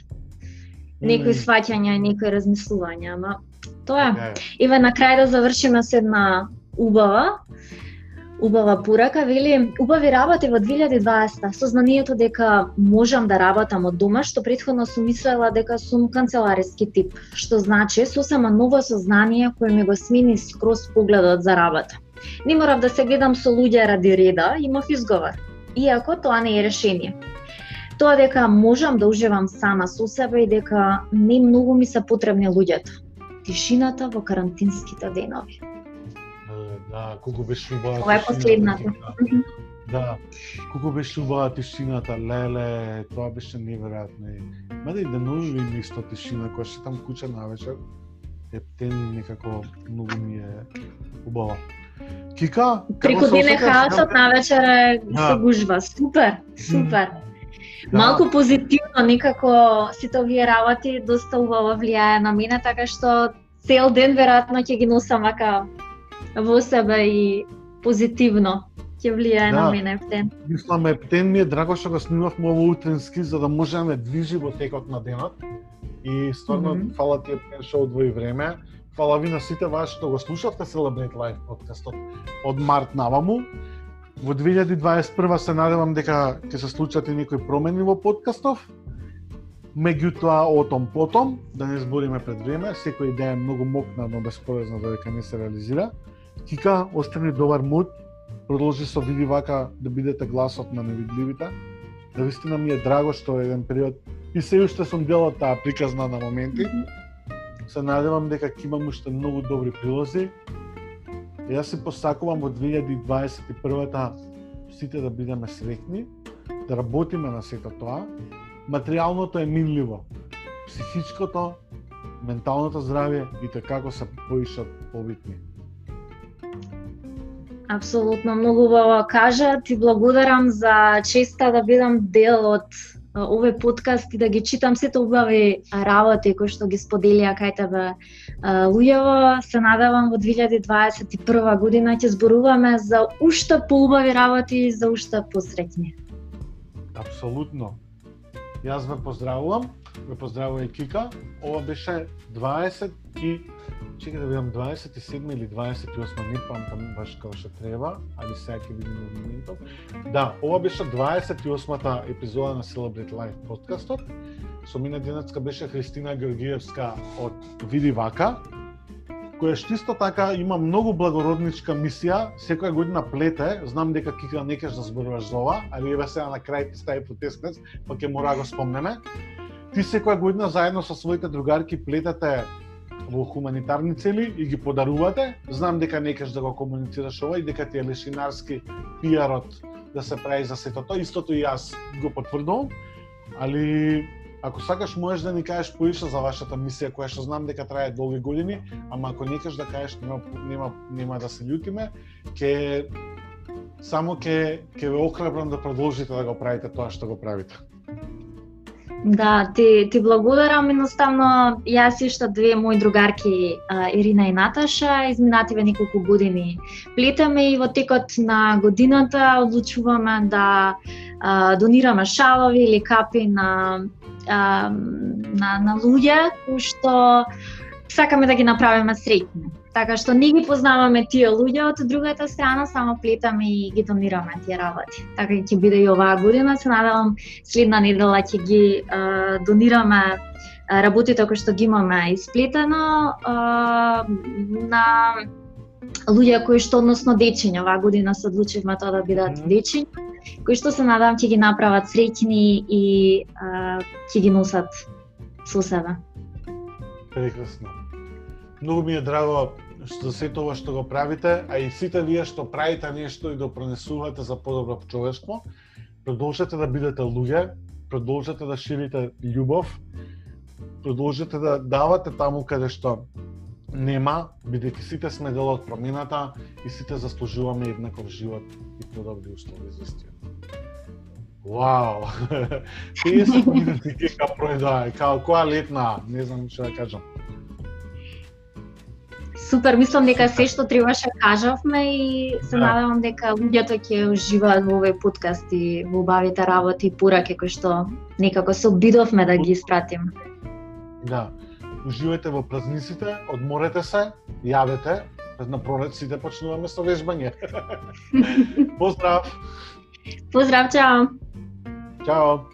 некои 1.02 1.36
сваќања 1.38 1.96
и 1.96 2.02
некои 2.02 2.34
размислувања, 2.34 3.14
ама 3.14 3.38
тоа 3.86 4.10
е. 4.10 4.34
Иве 4.60 4.80
на 4.80 4.92
крај 4.96 5.22
да 5.22 5.26
завршиме 5.30 5.84
со 5.84 5.98
една 6.02 6.48
убава 6.78 7.40
убава 8.42 8.84
порака, 8.84 9.26
вели, 9.26 9.72
убави 9.80 10.12
работи 10.12 10.48
во 10.48 10.60
2020, 10.60 11.52
сознанието 11.56 12.16
дека 12.16 12.70
можам 12.78 13.28
да 13.28 13.40
работам 13.40 13.86
од 13.86 13.96
дома, 13.98 14.24
што 14.24 14.44
предходно 14.44 14.86
сум 14.86 15.06
мислела 15.06 15.52
дека 15.56 15.78
сум 15.80 16.10
канцелариски 16.12 16.90
тип, 16.92 17.16
што 17.34 17.60
значи 17.60 18.06
сосема 18.06 18.50
ново 18.50 18.82
сознание 18.82 19.54
кое 19.58 19.72
ми 19.72 19.84
го 19.84 19.96
смени 19.96 20.38
скроз 20.38 20.90
погледот 20.94 21.44
за 21.44 21.56
работа. 21.56 22.00
Не 22.46 22.56
морав 22.56 22.80
да 22.80 22.90
се 22.90 23.06
гледам 23.06 23.36
со 23.36 23.50
луѓе 23.50 23.88
ради 23.88 24.18
реда, 24.18 24.56
имав 24.60 24.86
изговор 24.90 25.36
иако 25.76 26.16
тоа 26.22 26.42
не 26.42 26.60
е 26.60 26.64
решение. 26.64 27.16
Тоа 28.00 28.16
дека 28.16 28.48
можам 28.48 28.98
да 28.98 29.08
уживам 29.08 29.48
сама 29.48 29.88
со 29.88 30.08
себе 30.08 30.44
и 30.44 30.48
дека 30.48 31.02
не 31.14 31.40
многу 31.40 31.74
ми 31.74 31.86
се 31.86 32.02
потребни 32.06 32.50
луѓето. 32.50 33.02
Тишината 33.44 34.10
во 34.10 34.22
карантинските 34.22 35.10
денови. 35.10 35.62
Да, 36.92 37.18
колку 37.22 37.44
беше 37.44 37.74
убава 37.74 38.00
Ова 38.00 38.16
е 38.16 38.24
последната. 38.28 38.84
Да, 39.92 40.18
колку 40.72 40.92
беше 40.92 41.20
убава 41.20 41.54
тишината, 41.54 42.18
леле, 42.18 43.06
тоа 43.16 43.30
беше 43.30 43.58
неверојатно. 43.58 44.42
Маде 44.86 45.02
и 45.02 45.06
денови 45.06 45.62
ми 45.62 45.80
исто 45.80 46.02
тишина, 46.02 46.50
која 46.52 46.66
ще 46.66 46.84
там 46.84 47.00
куќа 47.08 47.32
на 47.32 47.48
вечер, 47.48 47.78
ептен 48.52 49.16
некако 49.16 49.64
многу 49.90 50.18
ми 50.18 50.38
е 50.38 50.66
убава. 51.26 51.58
Кика? 52.36 52.84
Преку 53.00 53.28
ден 53.32 53.48
е 53.48 53.58
хаосот, 53.58 54.12
на 54.12 54.30
вечер 54.30 54.64
е 54.64 55.02
да. 55.04 55.28
се 55.28 55.40
гужва. 55.40 55.82
Супер, 55.82 56.38
супер. 56.58 57.10
Да. 57.92 57.98
Малку 57.98 58.32
позитивно 58.32 59.06
некако 59.06 59.88
сите 59.94 60.20
овие 60.20 60.48
работи 60.48 61.00
доста 61.08 61.40
убаво 61.40 61.76
влијае 61.78 62.20
на 62.20 62.34
мене, 62.34 62.60
така 62.64 62.88
што 62.88 63.34
цел 63.62 63.92
ден 63.94 64.18
веројатно 64.18 64.66
ќе 64.66 64.80
ги 64.80 64.88
носам 64.90 65.22
вака 65.22 65.68
во 66.36 66.62
себе 66.62 66.98
и 67.08 67.46
позитивно 67.84 68.66
ќе 69.00 69.14
влијае 69.14 69.52
да. 69.54 69.62
на 69.62 69.72
мене 69.72 69.96
Ептен. 70.00 70.32
Мислам, 70.48 70.88
Ептен 70.88 71.32
ми 71.32 71.40
е 71.40 71.46
драго 71.46 71.76
што 71.76 71.94
го 71.94 72.00
снимавме 72.00 72.50
ово 72.50 72.70
утренски 72.74 73.24
за 73.24 73.40
да 73.40 73.48
можеме 73.48 73.96
да 73.96 74.04
движи 74.04 74.38
во 74.38 74.52
текот 74.52 74.90
на 74.90 75.00
денот. 75.00 75.38
И 76.04 76.34
стварно, 76.34 76.76
mm 76.76 76.82
-hmm. 76.82 76.96
фала 76.96 77.24
ти 77.24 77.32
Ептен 77.32 77.62
што 77.62 77.84
одвои 77.84 78.12
време. 78.12 78.58
Фала 78.96 79.20
ви 79.20 79.30
на 79.30 79.42
сите 79.44 79.68
вас 79.68 79.92
што 79.92 80.08
го 80.08 80.20
слушавте 80.20 80.64
Celebrate 80.64 81.18
Life 81.20 81.40
подкастот 81.50 81.96
од 82.48 82.60
март 82.64 82.94
наваму. 82.96 83.42
Во 84.24 84.32
2021 84.32 85.36
се 85.38 85.56
надевам 85.58 85.92
дека 85.98 86.40
ќе 86.48 86.62
се 86.62 86.70
случат 86.72 87.10
и 87.12 87.16
некои 87.18 87.42
промени 87.48 87.84
во 87.84 87.98
подкастов. 88.00 88.64
Меѓутоа, 89.76 90.48
отом 90.48 90.88
потом, 90.94 91.36
да 91.54 91.68
не 91.68 91.82
збориме 91.84 92.24
пред 92.24 92.40
време, 92.48 92.72
секоја 92.72 93.12
идеја 93.12 93.36
е 93.36 93.44
многу 93.44 93.66
мокна, 93.66 94.08
но 94.08 94.24
бесполезна 94.24 94.80
дека 94.80 95.12
не 95.12 95.22
се 95.22 95.44
реализира. 95.44 95.92
Кика, 96.48 96.88
остани 96.94 97.36
добар 97.36 97.60
мут, 97.60 97.92
продолжи 98.48 98.86
со 98.86 99.02
види 99.02 99.26
вака 99.26 99.72
да 99.76 99.90
бидете 99.90 100.26
гласот 100.26 100.72
на 100.72 100.84
невидливите. 100.84 101.52
Да 102.16 102.24
вистина 102.24 102.58
ми 102.58 102.72
е 102.72 102.80
драго 102.80 103.12
што 103.12 103.42
еден 103.44 103.68
период 103.68 104.00
и 104.34 104.42
се 104.42 104.64
уште 104.64 104.86
сум 104.86 105.04
дел 105.04 105.28
од 105.28 105.36
таа 105.36 105.60
приказна 105.64 106.08
на 106.08 106.20
моменти. 106.20 106.64
Mm 106.64 106.72
-hmm 106.72 107.05
се 107.68 107.82
надевам 107.82 108.30
дека 108.30 108.50
ќе 108.50 108.66
имам 108.66 108.88
уште 108.88 109.12
многу 109.12 109.42
добри 109.42 109.72
прилози. 109.82 110.30
Јас 111.50 111.74
се 111.74 111.82
посакувам 111.84 112.42
во 112.42 112.50
2021-та 112.50 114.14
сите 114.74 115.02
да 115.02 115.10
бидеме 115.10 115.48
среќни, 115.48 116.06
да 116.68 116.78
работиме 116.78 117.30
на 117.30 117.42
сето 117.42 117.72
тоа. 117.80 118.04
Материјалното 118.70 119.42
е 119.42 119.46
минливо. 119.46 120.04
Психичкото, 120.68 121.54
менталното 122.26 122.82
здравје 122.82 123.28
и 123.44 123.52
така 123.54 123.78
како 123.78 123.92
се 123.92 124.08
поишат 124.30 124.68
побитни. 124.92 125.38
Апсолутно, 127.70 128.36
многу 128.36 128.66
убаво 128.66 129.06
кажа. 129.10 129.62
Ти 129.66 129.78
благодарам 129.78 130.50
за 130.50 131.02
честа 131.02 131.52
да 131.52 131.64
бидам 131.64 131.98
дел 132.02 132.46
од 132.52 132.70
овој 133.16 133.56
подкаст 133.60 134.14
и 134.14 134.18
да 134.18 134.28
ги 134.30 134.42
читам 134.44 134.76
сите 134.76 135.00
убави 135.00 135.64
работи 135.72 136.36
кои 136.36 136.52
што 136.52 136.68
ги 136.68 136.78
споделија 136.78 137.32
кај 137.40 137.56
тебе 137.56 137.86
луѓево. 138.44 139.40
Се 139.46 139.62
надевам 139.64 140.12
во 140.12 140.20
2021 140.20 141.60
година 141.60 141.96
ќе 141.96 142.12
зборуваме 142.12 142.76
за 142.80 143.08
уште 143.22 143.62
поубави 143.70 144.14
работи 144.14 144.68
и 144.68 144.72
за 144.72 144.92
уште 144.92 145.24
посреќни. 145.32 145.96
Апсолутно. 146.96 147.76
Јас 148.66 148.88
ве 148.90 149.00
поздравувам, 149.04 149.70
ве 150.10 150.16
поздравува 150.16 150.64
и 150.64 150.72
Кика. 150.72 151.10
Ова 151.44 151.62
беше 151.62 152.08
20 152.34 152.92
и 153.24 153.42
чека 153.98 154.20
да 154.20 154.26
видам 154.26 154.52
27 154.52 155.34
или 155.34 155.48
28, 155.48 156.32
не 156.32 156.40
памтам 156.48 156.96
баш 156.98 157.16
како 157.22 157.36
што 157.38 157.50
треба, 157.60 157.98
али 158.18 158.36
сега 158.36 158.60
ќе 158.60 158.76
видим 158.76 158.98
моментот. 159.16 159.58
Да, 160.14 160.36
ова 160.42 160.60
беше 160.60 160.84
28-та 160.84 162.04
епизода 162.08 162.56
на 162.56 162.64
Celebrate 162.64 163.12
Life 163.12 163.48
подкастот. 163.48 164.02
со 164.68 164.80
мене 164.80 165.00
денеска 165.00 165.40
беше 165.40 165.68
Христина 165.68 166.16
Георгиевска 166.16 166.94
од 167.22 167.34
Види 167.70 167.92
вака, 167.92 168.36
која 169.40 169.56
што 169.60 169.76
исто 169.76 169.94
така 170.00 170.32
има 170.34 170.58
многу 170.58 170.94
благородничка 170.98 171.76
мисија, 171.78 172.32
секоја 172.42 172.72
година 172.74 173.04
плете, 173.04 173.62
знам 173.70 173.94
дека 173.94 174.16
Кика 174.18 174.44
не 174.44 174.58
кеш 174.58 174.74
да 174.74 174.82
зборуваш 174.82 175.30
за 175.30 175.38
ова, 175.38 175.62
али 175.72 175.92
еве 175.92 176.08
сега 176.08 176.30
на 176.30 176.40
крај 176.40 176.72
ти 176.72 176.80
стави 176.80 177.06
потескнец, 177.06 177.60
па 177.88 177.96
ќе 177.96 178.12
мора 178.12 178.34
да 178.34 178.42
го 178.42 178.46
спомнеме. 178.46 178.98
Ти 179.74 179.84
секоја 179.84 180.20
година 180.20 180.50
заедно 180.50 180.82
со 180.82 180.96
своите 180.96 181.28
другарки 181.28 181.78
плетете 181.86 182.44
во 183.12 183.24
хуманитарни 183.26 183.96
цели 183.96 184.34
и 184.38 184.46
ги 184.46 184.58
подарувате. 184.58 185.36
Знам 185.50 185.80
дека 185.80 186.00
некаш 186.00 186.32
да 186.32 186.42
го 186.42 186.56
комуницираш 186.56 187.22
ова 187.24 187.40
и 187.40 187.44
дека 187.44 187.70
ти 187.70 187.78
е 187.78 187.84
лешинарски 187.84 188.62
пиарот 189.02 189.62
да 189.94 190.04
се 190.04 190.16
прави 190.16 190.46
за 190.46 190.56
сето 190.56 190.82
тоа. 190.82 191.00
Истото 191.00 191.34
и 191.34 191.44
јас 191.44 191.76
го 192.02 192.10
потврдувам, 192.10 192.70
али 193.40 194.08
ако 194.42 194.62
сакаш 194.62 194.96
можеш 194.96 195.22
да 195.22 195.34
ни 195.34 195.44
кажеш 195.44 195.74
поише 195.78 196.06
за 196.06 196.20
вашата 196.22 196.58
мисија 196.60 196.92
која 196.94 197.08
што 197.10 197.24
знам 197.26 197.48
дека 197.50 197.66
трае 197.66 197.92
долги 197.92 198.20
години, 198.20 198.60
ама 198.92 199.10
ако 199.10 199.26
не 199.26 199.40
кажеш 199.40 199.58
да 199.58 199.66
кажеш 199.66 199.98
нема 200.02 200.22
нема 200.50 200.74
нема 200.92 201.20
да 201.20 201.30
се 201.30 201.48
љутиме, 201.48 201.90
ќе 202.36 202.86
само 203.82 204.16
ќе 204.16 204.62
ќе 204.76 204.90
ве 204.90 205.00
охрабрам 205.02 205.50
да 205.50 205.62
продолжите 205.62 206.14
да 206.14 206.24
го 206.24 206.36
правите 206.38 206.70
тоа 206.70 206.90
што 206.90 207.08
го 207.08 207.18
правите. 207.18 207.58
Да, 209.08 209.52
ти, 209.56 209.88
ти 209.92 210.00
благодарам, 210.02 210.72
едноставно 210.74 211.26
јас 211.70 212.00
и 212.02 212.08
што 212.10 212.26
две 212.34 212.56
мои 212.58 212.80
другарки, 212.82 213.54
Ирина 213.94 214.26
и 214.26 214.34
Наташа, 214.34 215.12
изминативе 215.12 215.62
неколку 215.62 216.02
години. 216.02 216.58
Плетаме 216.96 217.52
и 217.52 217.58
во 217.62 217.68
текот 217.70 218.18
на 218.18 218.58
годината 218.64 219.38
одлучуваме 219.44 220.26
да 220.26 220.76
а, 221.22 221.56
донираме 221.56 222.06
шалови 222.06 222.64
или 222.64 222.82
капи 222.82 223.28
на 223.28 223.86
а, 224.28 224.74
на, 224.74 225.52
на 225.62 225.78
луѓе 225.78 226.34
кои 226.48 226.58
што 226.58 227.26
сакаме 227.90 228.28
да 228.28 228.36
ги 228.36 228.44
направиме 228.44 228.94
среќни. 228.94 229.52
Така 229.76 229.98
што 229.98 230.14
не 230.14 230.32
ги 230.32 230.46
познаваме 230.48 231.06
тие 231.12 231.30
луѓе 231.30 231.64
од 231.70 231.82
другата 231.88 232.28
страна, 232.28 232.66
само 232.66 232.96
плетаме 233.02 233.50
и 233.50 233.72
ги 233.76 233.84
донираме 233.84 234.40
тие 234.46 234.58
работи. 234.58 235.04
Така 235.18 235.34
ќе 235.34 235.60
биде 235.60 235.84
и 235.84 235.90
оваа 235.90 236.16
година, 236.22 236.58
се 236.58 236.70
надевам 236.70 237.16
следна 237.44 237.82
недела 237.84 238.22
ќе 238.24 238.42
ги 238.46 238.64
а, 238.88 239.40
донираме 239.46 240.18
работите 240.70 241.26
кои 241.28 241.38
што 241.38 241.54
ги 241.54 241.68
имаме 241.68 242.14
исплетено 242.14 243.14
а, 243.24 244.06
на 244.48 244.86
луѓе 246.08 246.44
кои 246.46 246.60
што 246.60 246.80
односно 246.82 247.16
дечиња 247.20 247.62
оваа 247.62 247.82
година 247.84 248.16
се 248.16 248.28
одлучивме 248.32 248.78
тоа 248.80 248.92
да 248.96 249.04
бидат 249.04 249.40
mm. 249.40 249.48
дечиња, 249.52 250.08
кои 250.46 250.56
што 250.56 250.72
се 250.72 250.84
надевам 250.88 251.20
ќе 251.20 251.30
ги 251.36 251.38
направат 251.38 251.92
среќни 251.92 252.44
и 252.64 252.84
а, 253.36 253.80
ќе 254.14 254.22
ги 254.22 254.34
носат 254.34 254.72
со 255.46 255.62
себе. 255.62 256.00
Прекрасно. 257.16 257.70
Многу 258.62 258.84
ми 258.84 258.98
е 259.00 259.02
драго 259.02 259.54
што 259.88 260.12
се 260.12 260.28
тоа 260.36 260.56
што 260.60 260.74
го 260.76 260.82
правите, 260.84 261.46
а 261.48 261.60
и 261.64 261.70
сите 261.72 262.02
вие 262.04 262.26
што 262.28 262.44
правите 262.44 262.92
нешто 262.92 263.32
и 263.32 263.38
допренесувате 263.40 264.26
за 264.28 264.36
подобро 264.36 264.82
човештво, 264.92 265.44
продолжете 266.04 266.60
да 266.60 266.68
бидете 266.68 267.08
луѓе, 267.08 267.56
продолжете 267.90 268.46
да 268.46 268.58
ширите 268.58 269.12
љубов, 269.24 269.72
продолжете 270.84 271.40
да 271.40 271.56
давате 271.60 272.12
таму 272.12 272.44
каде 272.44 272.68
што 272.68 273.08
нема, 273.72 274.36
бидејќи 274.44 274.84
сите 274.84 275.10
сме 275.10 275.32
дел 275.32 275.56
од 275.56 275.64
промената 275.70 276.34
и 276.66 276.70
сите 276.70 277.00
заслужуваме 277.00 277.72
еднаков 277.72 278.12
живот 278.12 278.44
и 278.80 278.92
подобри 278.96 279.32
услови 279.40 279.72
за 279.72 279.88
истина. 279.88 280.65
Вау! 281.46 282.08
50 283.06 283.46
минути 283.46 284.10
ка 284.18 284.32
пројдоа, 284.34 284.90
као 284.98 285.20
која 285.22 285.46
летна, 285.46 286.00
не 286.10 286.26
знам 286.26 286.48
што 286.50 286.66
да 286.66 286.72
кажам. 286.74 287.04
Супер, 289.46 289.76
мислам 289.78 290.08
дека 290.10 290.26
се 290.32 290.48
што 290.50 290.64
требаше 290.66 291.12
кажавме 291.22 291.82
и 291.94 292.38
се 292.42 292.58
да. 292.58 292.64
надевам 292.64 293.02
дека 293.04 293.36
луѓето 293.38 293.78
ќе 293.78 294.00
уживаат 294.10 294.66
во 294.66 294.80
овој 294.80 294.96
подкаст 295.04 295.54
и 295.54 295.84
во 295.86 296.02
убавите 296.02 296.48
работи 296.50 296.90
и 296.90 296.92
пораки 296.92 297.38
кои 297.38 297.54
што 297.54 297.86
некако 298.18 298.54
се 298.54 298.72
обидовме 298.74 299.26
да 299.26 299.38
ги 299.38 299.54
испратим. 299.54 300.10
Да. 301.06 301.30
Уживајте 301.86 302.34
во 302.34 302.42
празниците, 302.42 303.20
одморете 303.30 303.84
се, 303.86 304.08
јадете, 304.42 305.04
на 305.46 305.60
пролет 305.62 305.94
сите 305.94 306.18
почнуваме 306.18 306.72
со 306.72 306.82
вежбање. 306.82 307.36
Поздрав! 308.80 309.30
Поздрав, 310.34 310.74
чао! 310.74 311.06
Tchau. 312.06 312.46